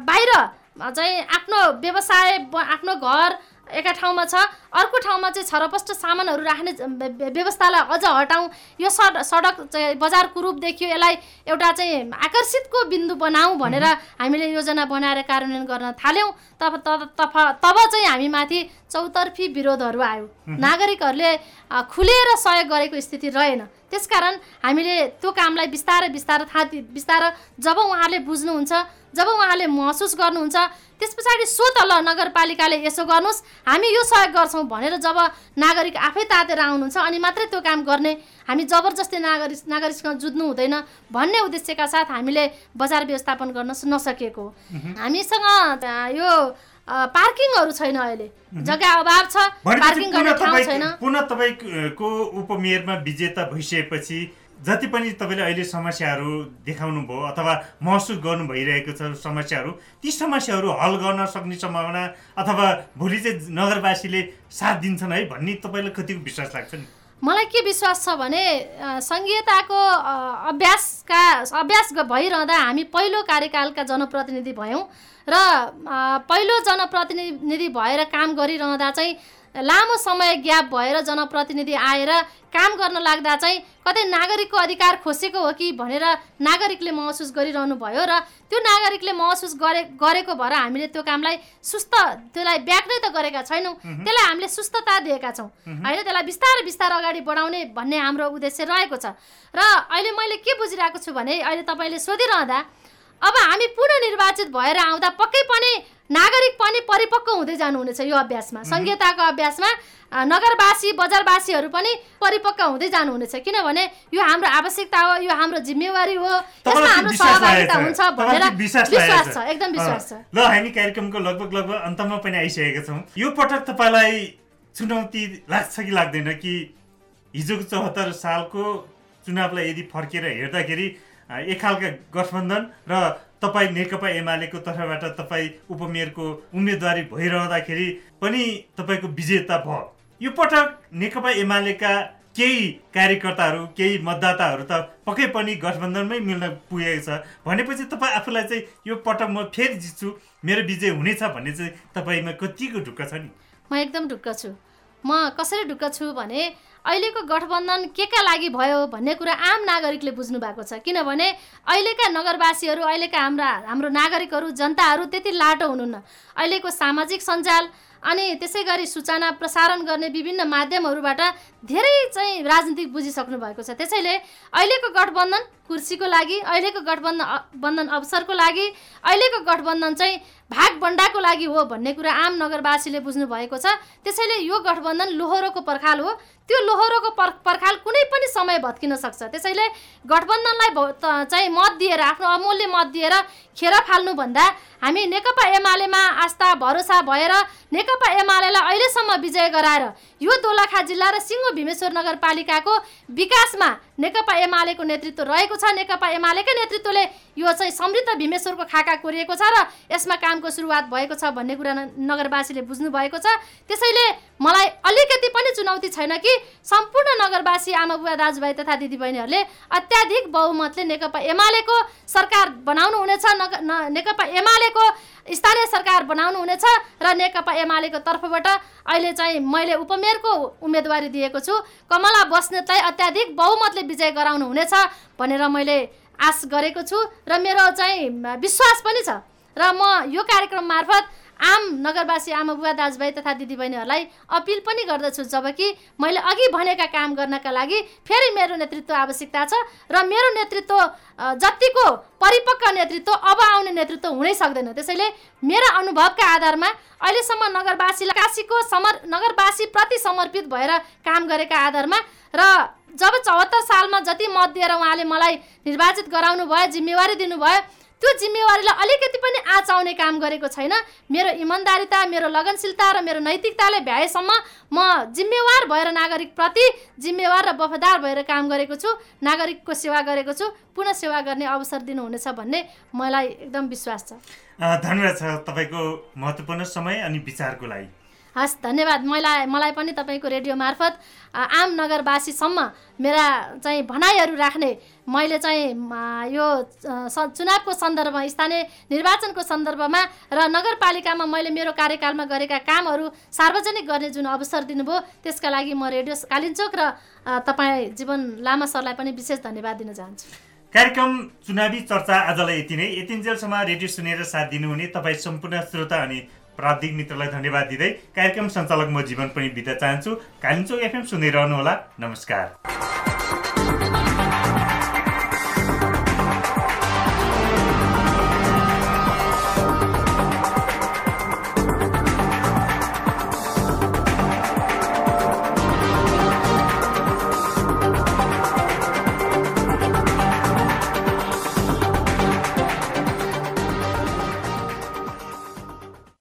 बाहिर 0.02 0.32
चाहिँ 0.74 1.14
आफ्नो 1.38 1.60
व्यवसाय 1.86 2.30
आफ्नो 2.50 2.94
घर 2.98 3.30
एका 3.78 3.92
ठाउँमा 3.94 4.26
छ। 4.26 4.36
अर्को 4.74 4.98
ठाउँमा 5.06 5.30
चाहिँ 5.30 5.48
छरपष्ट 5.48 5.92
सामानहरू 5.94 6.44
राख्ने 6.44 6.72
व्यवस्थालाई 7.30 7.82
अझ 7.94 8.04
हटाउँ। 8.04 8.50
यो 8.82 8.90
सड 8.90 9.22
सडक 9.22 9.56
चाहिँ 9.70 9.96
बजारको 10.02 10.42
रूप 10.42 10.56
देखियो। 10.60 10.90
यसलाई 10.90 11.16
एउटा 11.48 11.72
चाहिँ 11.72 12.10
आकर्षितको 12.10 12.84
बिन्दु 12.90 13.16
बनाऊ 13.16 13.56
भनेर 13.56 13.86
हामीले 14.18 14.48
योजना 14.54 14.86
बनाएर 14.86 15.22
कार्यान्वयन 15.30 15.66
गर्न 15.66 15.92
थाल्यौँ। 15.94 16.32
तब 16.60 16.74
तब 16.86 17.02
तब 17.62 17.78
चाहिँ 17.92 18.08
हामीमाथि 18.08 18.60
चौतर्फी 18.90 19.48
विरोधहरू 19.54 20.02
आयो। 20.02 20.26
नागरिकहरूले 20.58 21.32
खुलेर 21.94 22.28
सहयोग 22.38 22.68
गरेको 22.70 23.02
स्थिति 23.02 23.30
रहेन। 23.30 23.62
त्यसकारण 23.94 24.34
हामीले 24.66 24.96
त्यो 25.22 25.32
कामलाई 25.32 25.68
बिस्तारै 25.70 26.10
बिस्तारै 26.10 26.46
थाहा 26.50 26.64
बिस्तारै 26.98 27.30
जब 27.62 27.78
उहाँहरूले 27.78 28.20
बुझ्नुहुन्छ 28.26 28.74
जब 29.14 29.28
उहाँले 29.30 29.66
महसुस 29.70 30.18
गर्नुहुन्छ 30.18 30.58
त्यस 30.98 31.14
पछाडि 31.14 31.46
सो 31.46 31.66
त 31.78 31.86
ल 31.86 32.02
नगरपालिकाले 32.02 32.78
यसो 32.86 33.06
गर्नुहोस्। 33.06 33.44
हामी 33.70 33.88
यो 33.94 34.04
सहयोग 34.04 34.32
गर्छौँ। 34.34 34.63
भनेर 34.68 34.96
जब 34.98 35.18
नागरिक 35.58 35.96
आफै 35.98 36.24
तातेर 36.34 36.60
आउनुहुन्छ 36.60 36.98
अनि 36.98 37.18
मात्रै 37.20 37.46
त्यो 37.52 37.62
काम 37.62 37.84
गर्ने 37.84 38.12
हामी 38.50 38.64
जबरजस्ती 38.74 39.18
नागरिक 39.20 39.60
नागरिकसँग 39.68 40.20
जुझ्नु 40.20 40.44
हुँदैन 40.46 40.76
भन्ने 41.12 41.40
उद्देश्यका 41.48 41.86
साथ 41.88 42.12
हामीले 42.12 42.44
बजार 42.78 43.06
व्यवस्थापन 43.06 43.50
गर्न 43.58 43.72
नसकेको। 43.94 44.46
हामीसँग 45.00 45.46
यो 46.20 46.30
पार्किङहरू 46.88 47.72
छैन 47.72 47.96
अहिले। 47.96 48.28
जग्गा 48.68 48.90
अभाव 48.94 49.26
छ 49.32 49.36
पार्किङ 49.64 50.10
गर्ने 50.12 50.34
ठाउँ 50.36 50.64
छैन। 50.64 50.84
पुनः 51.00 51.22
तपाईँको 51.32 52.10
उपमेयरमा 52.44 52.96
विजेता 53.08 53.44
भइसकेपछि 53.52 54.20
जति 54.64 54.88
पनि 54.88 55.12
तपाईँले 55.20 55.44
अहिले 55.44 55.64
समस्याहरू 55.68 56.32
देखाउनु 56.66 57.02
भयो 57.08 57.22
अथवा 57.30 57.54
महसुस 57.84 58.18
गर्नु 58.24 58.48
भइरहेको 58.48 58.92
छ 58.96 59.12
समस्याहरू 59.20 59.72
ती 60.02 60.12
समस्याहरू 60.14 60.72
हल 60.82 60.96
गर्न 61.04 61.26
सक्ने 61.36 61.56
सम्भावना 61.60 62.04
अथवा 62.38 62.66
भोलि 62.98 63.20
चाहिँ 63.20 63.56
नगरवासीले 63.60 64.22
साथ 64.52 64.76
दिन्छन् 64.82 65.14
है 65.14 65.24
भन्ने 65.30 65.54
तपाईँलाई 65.64 65.94
कतिको 65.94 66.24
विश्वास 66.24 66.52
लाग्छ 66.56 66.74
नि? 66.76 66.86
मलाई 67.22 67.46
के 67.46 67.62
विश्वास 67.64 68.06
छ 68.06 68.16
भने 68.20 68.44
सङ्घीयताको 69.04 69.80
अभ्यासका 70.52 71.24
अभ्यास 71.60 71.94
भइरहँदा 72.12 72.58
हामी 72.58 72.84
पहिलो 72.96 73.22
कार्यकालका 73.24 73.84
जनप्रतिनिधि 73.92 74.54
भयौँ 74.54 74.84
र 75.28 75.36
पहिलो 76.28 76.60
जनप्रतिनिधि 76.68 77.68
भएर 77.78 78.04
काम 78.12 78.36
गरिरहँदा 78.36 78.90
चाहिँ 78.92 79.16
लामो 79.56 79.98
समय 79.98 80.36
ग्याप 80.42 80.66
भएर 80.66 81.00
जनप्रतिनिधि 81.02 81.74
आएर 81.74 82.12
काम 82.54 82.76
गर्न 82.78 82.98
लाग्दा 83.02 83.36
चाहिँ 83.36 83.60
कतै 83.86 84.04
नागरिकको 84.10 84.58
अधिकार 84.58 84.96
खोसेको 85.04 85.40
हो 85.40 85.52
कि 85.54 85.72
भनेर 85.78 86.06
नागरिकले 86.42 86.92
महसुस 86.92 87.32
गरिरहनु 87.36 87.76
भयो 87.78 88.06
र 88.10 88.20
त्यो 88.50 88.60
नागरिकले 88.60 89.14
महसुस 89.14 89.54
गरे 89.62 89.82
गरेको 90.02 90.34
भएर 90.34 90.54
हामीले 90.54 90.88
त्यो 90.90 91.04
कामलाई 91.04 91.38
सुस्त 91.62 91.94
त्यसलाई 92.34 92.58
ब्याक्नै 92.66 92.98
त 92.98 93.14
गरेका 93.14 93.42
छैनौँ। 93.46 93.74
त्यसलाई 93.78 94.26
हामीले 94.26 94.48
सुस्तता 94.50 95.00
दिएका 95.06 95.32
छौँ। 95.38 95.50
होइन 95.86 96.02
त्यसलाई 96.02 96.24
बिस्तारै 96.26 96.64
बिस्तारै 96.66 96.96
अगाडि 96.98 97.22
बढाउने 97.22 97.62
भन्ने 97.78 97.98
हाम्रो 97.98 98.26
उद्देश्य 98.34 98.64
रहेको 98.66 98.98
छ। 98.98 99.14
र 99.54 99.62
अहिले 99.94 100.12
मैले 100.18 100.38
के 100.42 100.54
बुझिरहेको 100.58 100.98
छु 100.98 101.14
भने 101.14 101.42
अहिले 101.42 101.62
तपाईँले 101.70 102.00
सोधिरहँदा 102.02 102.60
अब 103.22 103.36
हामी 103.40 103.68
पुनः 103.78 103.98
निर्वाचित 104.04 104.48
भएर 104.52 104.78
आउँदा 104.78 105.10
पक्कै 105.16 105.42
पनि 105.48 105.72
नागरिक 106.10 106.54
पनि 106.60 106.80
परिपक्व 106.84 107.32
हुँदै 107.32 107.56
जानुहुनेछ 107.56 108.00
यो 108.02 108.16
अभ्यासमा। 108.16 108.64
संहिताको 108.64 109.24
अभ्यासमा 109.24 109.70
नगरवासी 110.12 110.92
बजारवासीहरू 110.94 111.70
पनि 111.70 111.92
परिपक्व 112.22 112.64
हुँदै 112.64 112.88
जानुहुनेछ। 112.90 113.36
किनभने 113.42 113.84
यो 114.14 114.22
हाम्रो 114.22 114.50
आवश्यकता 114.50 115.00
हो 115.00 115.12
यो 115.24 115.34
हाम्रो 115.34 115.60
जिम्मेवारी 115.64 116.16
हो। 116.16 116.32
यसमा 116.68 116.90
हाम्रो 116.92 117.14
सहभागिता 117.18 117.76
हुन्छ 117.82 118.00
भनेर 118.20 118.44
विश्वास 118.54 119.34
छ? 119.34 119.38
एकदम 119.48 119.72
विश्वास 119.72 120.04
छ। 120.10 120.14
ल 120.36 120.38
हामी 120.38 120.70
कार्यक्रमको 120.70 121.20
लगभग 121.20 121.50
लगभग 121.54 121.78
अन्तमा 121.88 122.18
पनि 122.20 122.38
आइसकेका 122.38 122.82
छौँ। 122.84 123.02
यो 123.18 123.30
पटक 123.34 123.62
तपाईँलाई 123.74 124.14
चुनौती 124.76 125.24
लाग्छ 125.50 125.76
कि 125.80 125.92
लाग्दैन 125.92 126.30
कि 126.38 126.54
हिजोको 127.34 127.64
चौहत्तर 127.64 128.12
सालको 128.14 128.64
चुनावलाई 129.26 129.70
यदि 129.70 129.84
फर्केर 129.90 130.26
हेर्दाखेरि 130.26 130.88
एक 131.50 131.58
खालका 131.62 131.90
गठबन्धन 132.14 132.62
र 132.92 132.94
तपाईँ 133.44 133.70
नेकपा 133.72 134.10
एमालेको 134.10 134.58
तर्फबाट 134.66 135.04
तपाईँ 135.20 135.50
उपमेयरको 135.70 136.26
उम्मेदवारी 136.56 137.02
भइरहँदाखेरि 137.12 137.88
पनि 138.22 138.44
तपाईँको 138.78 139.08
विजेता 139.20 139.58
भयो। 139.68 139.82
यो 140.22 140.32
पटक 140.32 140.66
नेकपा 140.94 141.30
एमालेका 141.44 141.94
केही 142.34 142.68
कार्यकर्ताहरू 142.94 143.66
केही 143.78 143.98
मतदाताहरू 144.02 144.64
त 144.66 144.74
पक्कै 145.06 145.28
पनि 145.36 145.56
गठबन्धनमै 145.62 146.20
मिल्न 146.20 146.50
पुगेको 146.70 147.02
छ। 147.06 147.22
भनेपछि 147.46 147.84
तपाईँ 147.94 148.16
आफूलाई 148.18 148.44
चाहिँ 148.50 148.64
यो 148.88 148.96
पटक 149.06 149.30
म 149.30 149.44
फेरि 149.54 149.76
जित्छु 149.78 150.08
मेरो 150.46 150.62
विजय 150.66 150.90
हुनेछ 150.98 151.24
भन्ने 151.24 151.52
चाहिँ 151.54 151.72
तपाईँमा 151.94 152.32
कतिको 152.42 152.80
ढुक्क 152.88 153.02
छ 153.06 153.14
नि? 153.22 153.30
म 153.70 153.76
एकदम 153.78 154.08
ढुक्क 154.10 154.28
छु। 154.34 154.50
म 155.04 155.30
कसरी 155.38 155.64
ढुक्क 155.70 155.84
छु 155.94 156.12
भने 156.18 156.42
अहिलेको 156.86 157.22
गठबन्धन 157.24 157.86
के 157.96 158.06
का 158.06 158.22
लागि 158.22 158.50
भयो 158.50 158.80
भन्ने 158.92 159.14
कुरा 159.16 159.34
आम 159.34 159.64
नागरिकले 159.64 160.12
बुझ्नु 160.12 160.40
भएको 160.40 160.64
छ। 160.64 160.84
किनभने 160.84 161.28
अहिलेका 161.68 162.08
नगरवासीहरू 162.12 162.84
अहिलेका 162.84 163.20
हाम्रा 163.20 163.50
हाम्रो 163.68 163.90
नागरिकहरू 163.90 164.52
जनताहरू 164.52 165.06
त्यति 165.08 165.32
लाटो 165.32 165.68
हुनुहुन्न। 165.68 165.96
अहिलेको 166.36 166.70
सामाजिक 166.70 167.22
सञ्जाल 167.22 167.64
अनि 168.04 168.36
त्यसै 168.36 168.64
गरी 168.68 168.86
सूचना 168.86 169.32
प्रसारण 169.40 169.88
गर्ने 169.88 170.08
विभिन्न 170.12 170.44
माध्यमहरूबाट 170.44 171.22
धेरै 171.64 171.96
चाहिँ 172.12 172.44
राजनीतिक 172.44 172.92
बुझिसक्नु 172.92 173.38
भएको 173.40 173.64
छ। 173.64 173.80
त्यसैले 173.80 174.16
अहिलेको 174.52 174.88
गठबन्धन 174.92 175.44
कुर्सीको 175.70 176.06
लागि 176.06 176.38
अहिलेको 176.40 176.82
गठबन्धन 176.82 177.60
बन्धन 177.64 177.88
अवसरको 177.98 178.34
लागि 178.34 178.66
अहिलेको 179.04 179.40
गठबन्धन 179.48 179.94
चाहिँ 179.96 180.18
भागबन्डाको 180.52 181.20
लागि 181.20 181.46
हो 181.46 181.64
भन्ने 181.66 181.92
कुरा 181.94 182.12
आम 182.14 182.34
नगरवासीले 182.44 183.00
बुझ्नु 183.00 183.26
भएको 183.28 183.58
छ। 183.58 183.66
त्यसैले 184.04 184.38
यो 184.44 184.60
गठबन्धन 184.60 185.10
लोहोरोको 185.16 185.62
पर्खाल 185.62 186.00
हो। 186.00 186.12
त्यो 186.50 186.60
लोहोरोको 186.68 187.10
पर् 187.16 187.32
पर्खाल 187.48 187.76
कुनै 187.82 188.04
पनि 188.12 188.28
समय 188.28 188.60
भत्किन 188.60 188.96
सक्छ। 188.96 189.32
त्यसैले 189.32 189.66
गठबन्धनलाई 190.06 190.70
चाहिँ 191.32 191.50
मत 191.50 191.72
दिएर 191.80 192.02
आफ्नो 192.12 192.28
अमूल्य 192.28 192.68
मत 192.68 192.88
दिएर 192.94 193.16
खेर 193.58 193.74
फाल्नुभन्दा 193.88 194.46
हामी 194.84 195.06
नेकपा 195.08 195.48
एमालेमा 195.58 196.02
आस्था 196.24 196.54
भरोसा 196.60 197.02
भएर 197.02 197.34
नेकपा 197.74 198.12
एमालेलाई 198.22 198.62
अहिलेसम्म 198.62 199.16
विजय 199.22 199.50
गराएर 199.50 199.84
यो 200.22 200.32
दोलखा 200.44 200.82
जिल्ला 200.84 201.10
र 201.10 201.20
सिङ्गो 201.24 201.52
भीमेश्वर 201.56 201.92
नगरपालिकाको 201.98 202.74
विकासमा 203.16 203.70
नेकपा 203.98 204.34
एमालेको 204.44 204.84
नेतृत्व 204.84 205.24
रहेको 205.24 205.56
छ। 205.56 205.64
नेकपा 205.74 206.08
एमालेकै 206.18 206.54
नेतृत्वले 206.54 207.04
यो 207.38 207.52
चाहिँ 207.54 207.72
समृद्ध 207.72 208.18
भीमेश्वरको 208.18 208.64
खाका 208.66 208.96
कोरिएको 209.02 209.36
छ 209.36 209.44
र 209.46 209.66
यसमा 209.92 210.16
कामको 210.18 210.50
सुरुवात 210.50 210.84
भएको 210.90 211.16
छ 211.16 211.30
भन्ने 211.34 211.56
कुरा 211.56 211.74
नगरवासीले 212.02 212.62
बुझ्नु 212.66 212.90
भएको 212.90 213.18
छ। 213.18 213.28
त्यसैले 213.70 214.06
मलाई 214.42 214.68
अलिकति 214.82 215.28
पनि 215.30 215.52
चुनौती 215.56 215.90
छैन 215.90 216.18
कि 216.18 216.34
सम्पूर्ण 216.66 217.10
नगरवासी 217.22 217.72
आमा 217.74 217.96
बुवा 217.98 218.16
दाजुभाइ 218.18 218.54
तथा 218.54 218.76
दिदीबहिनीहरूले 218.82 219.42
अत्याधिक 219.72 220.32
बहुमतले 220.32 220.84
नेकपा 220.84 221.20
एमालेको 221.34 221.76
सरकार 222.08 222.50
बनाउनु 222.66 222.98
हुनेछ। 222.98 223.26
नेकपा 223.94 224.24
एमालेको 224.24 224.84
स्थानीय 225.24 225.66
सरकार 225.68 226.04
बनाउनु 226.04 226.40
हुनेछ 226.40 226.66
र 227.00 227.14
नेकपा 227.16 227.52
एमालेको 227.62 227.98
तर्फबाट 228.04 228.48
अहिले 228.48 229.12
चाहिँ 229.14 229.40
मैले 229.40 229.74
उपमेयरको 229.80 230.32
उम्मेदवारी 230.60 231.10
दिएको 231.10 231.40
छु। 231.40 231.54
कमला 231.88 232.24
बस्नेतलाई 232.28 232.80
अत्याधिक 232.92 233.36
बहुमतले 233.36 233.83
विजय 233.88 234.12
गराउनु 234.12 234.46
हुनेछ 234.46 234.74
भनेर 235.20 235.48
मैले 235.50 235.78
आश 236.20 236.42
गरेको 236.48 236.82
छु 236.84 236.98
र 237.28 237.40
मेरो 237.40 237.70
चाहिँ 237.74 238.10
विश्वास 238.40 238.82
पनि 238.86 239.02
छ। 239.02 239.20
र 239.58 239.62
म 239.72 240.10
यो 240.10 240.22
कार्यक्रम 240.24 240.66
मार्फत 240.66 241.06
आम 241.34 241.62
नगरवासी 241.84 242.32
आमा 242.32 242.54
बुवा 242.54 242.72
दाजुभाइ 242.78 243.12
तथा 243.12 243.34
दिदीबहिनीहरूलाई 243.36 244.02
अपिल 244.32 244.60
पनि 244.64 244.84
गर्दछु 244.86 245.24
जबकि 245.28 245.68
मैले 246.00 246.20
अघि 246.22 246.48
भनेका 246.54 246.86
काम 246.94 247.14
गर्नका 247.16 247.52
लागि 247.52 247.80
फेरि 248.08 248.30
मेरो 248.38 248.56
नेतृत्व 248.56 248.94
आवश्यकता 248.96 249.44
छ 249.52 249.54
र 249.92 250.04
मेरो 250.08 250.30
नेतृत्व 250.34 250.78
जतिको 251.44 251.86
परिपक्व 252.22 252.70
नेतृत्व 252.78 253.12
अब 253.12 253.40
आउने 253.44 253.72
नेतृत्व 253.74 254.10
हुनै 254.14 254.34
सक्दैन। 254.34 254.72
त्यसैले 254.72 255.08
मेरा 255.44 255.70
अनुभवका 255.82 256.26
आधारमा 256.34 256.70
अहिलेसम्म 257.02 257.44
नगरवासीलाई 257.58 258.16
काशीको 258.22 258.62
समर 258.70 258.94
नगरवासीप्रति 259.10 259.98
समर्पित 260.00 260.46
भएर 260.48 260.72
काम 261.04 261.28
गरेका 261.28 261.58
आधारमा 261.68 262.00
र 262.34 262.42
जब 262.96 263.14
चौहत्तर 263.20 263.62
सालमा 263.64 264.00
जति 264.10 264.28
मत 264.30 264.50
दिएर 264.54 264.72
उहाँले 264.74 265.04
मलाई 265.06 265.36
निर्वाचित 265.66 266.10
गराउनु 266.10 266.46
भयो 266.46 266.66
जिम्मेवारी 266.72 267.16
दिनुभयो 267.16 267.62
त्यो 268.02 268.12
जिम्मेवारीलाई 268.20 268.76
अलिकति 268.84 269.18
पनि 269.24 269.40
आचाउने 269.56 269.94
काम 269.96 270.20
गरेको 270.20 270.48
छैन। 270.48 270.74
मेरो 271.08 271.30
इमान्दारिता 271.40 272.00
मेरो 272.06 272.28
लगनशीलता 272.30 272.92
र 272.92 273.02
मेरो 273.02 273.20
नैतिकताले 273.24 273.80
भ्याएसम्म 273.88 274.32
म 274.76 275.08
जिम्मेवार 275.16 275.68
भएर 275.72 275.92
नागरिकप्रति 275.96 276.66
जिम्मेवार 277.00 277.44
र 277.48 277.56
वफादार 277.56 278.00
भएर 278.04 278.22
काम 278.28 278.50
गरेको 278.52 278.76
छु 278.76 278.90
नागरिकको 279.24 279.74
सेवा 279.74 280.02
गरेको 280.04 280.34
छु 280.36 280.52
पुनः 280.76 280.94
सेवा 281.00 281.22
गर्ने 281.24 281.46
अवसर 281.48 281.82
दिनुहुनेछ 281.88 282.28
भन्ने 282.28 282.60
मलाई 282.92 283.28
एकदम 283.48 283.72
विश्वास 283.72 284.02
छ। 284.04 284.20
धन्यवाद 284.60 285.16
छ 285.16 285.24
तपाईँको 285.48 285.82
महत्त्वपूर्ण 286.20 286.64
समय 286.68 287.02
अनि 287.08 287.20
विचारको 287.24 287.66
लागि। 287.66 287.88
हस् 288.36 288.56
धन्यवाद। 288.64 289.02
मलाई 289.06 289.46
मलाई 289.46 289.72
पनि 289.78 289.92
तपाईँको 289.94 290.28
रेडियो 290.28 290.56
मार्फत 290.56 290.94
आम 291.34 291.70
नगरवासीसम्म 291.78 292.60
मेरा 292.98 293.26
चाहिँ 293.64 293.82
भनाइहरू 293.86 294.36
राख्ने 294.36 294.72
मैले 295.06 295.38
चाहिँ 295.38 295.78
यो 296.34 296.46
चुनावको 297.14 297.74
सन्दर्भमा 297.74 298.28
स्थानीय 298.28 298.62
निर्वाचनको 298.90 299.42
सन्दर्भमा 299.44 300.02
र 300.34 300.40
नगरपालिकामा 300.50 301.26
मैले 301.26 301.50
मेरो 301.54 301.72
कार्यकालमा 301.78 302.26
गरेका 302.26 302.58
कामहरू 302.66 303.06
सार्वजनिक 303.32 303.86
गर्ने 303.86 304.10
जुन 304.10 304.26
अवसर 304.26 304.64
दिनुभयो 304.66 305.00
त्यसका 305.22 305.50
लागि 305.50 305.74
म 305.74 305.94
रेडियो 305.94 306.16
कालिम्चोक 306.26 306.74
र 306.74 306.82
तपाईँ 307.46 307.94
जीवन 307.94 308.20
लामा 308.42 308.66
सरलाई 308.66 308.94
पनि 308.94 309.12
विशेष 309.14 309.40
धन्यवाद 309.46 309.78
दिन 309.78 309.94
चाहन्छु। 309.94 310.26
कार्यक्रम 310.74 311.12
चुनावी 311.46 311.80
चर्चा 311.86 312.16
आजलाई 312.34 312.58
यति 312.60 312.76
नै। 312.76 312.86
यतिन्जेलसम्म 313.00 313.54
रेडियो 313.70 313.90
सुनेर 313.90 314.24
साथ 314.26 314.48
दिनुहुने 314.50 314.86
तपाईँ 314.90 315.22
सम्पूर्ण 315.22 315.62
श्रोता 315.70 315.98
अनि 316.02 316.20
प्राविधिक 316.58 316.94
मित्रलाई 316.94 317.28
धन्यवाद 317.28 317.68
दिँदै 317.68 317.90
कार्यक्रम 318.16 318.48
सञ्चालक 318.50 318.90
म 318.90 319.02
जीवन 319.04 319.28
पनि 319.36 319.50
बित्न 319.50 319.74
चाहन्छु। 319.76 320.16
कालिम्चोक 320.44 320.80
एफएम 320.80 321.04
सुनिरहनुहोला। 321.06 321.74
नमस्कार। 322.00 323.13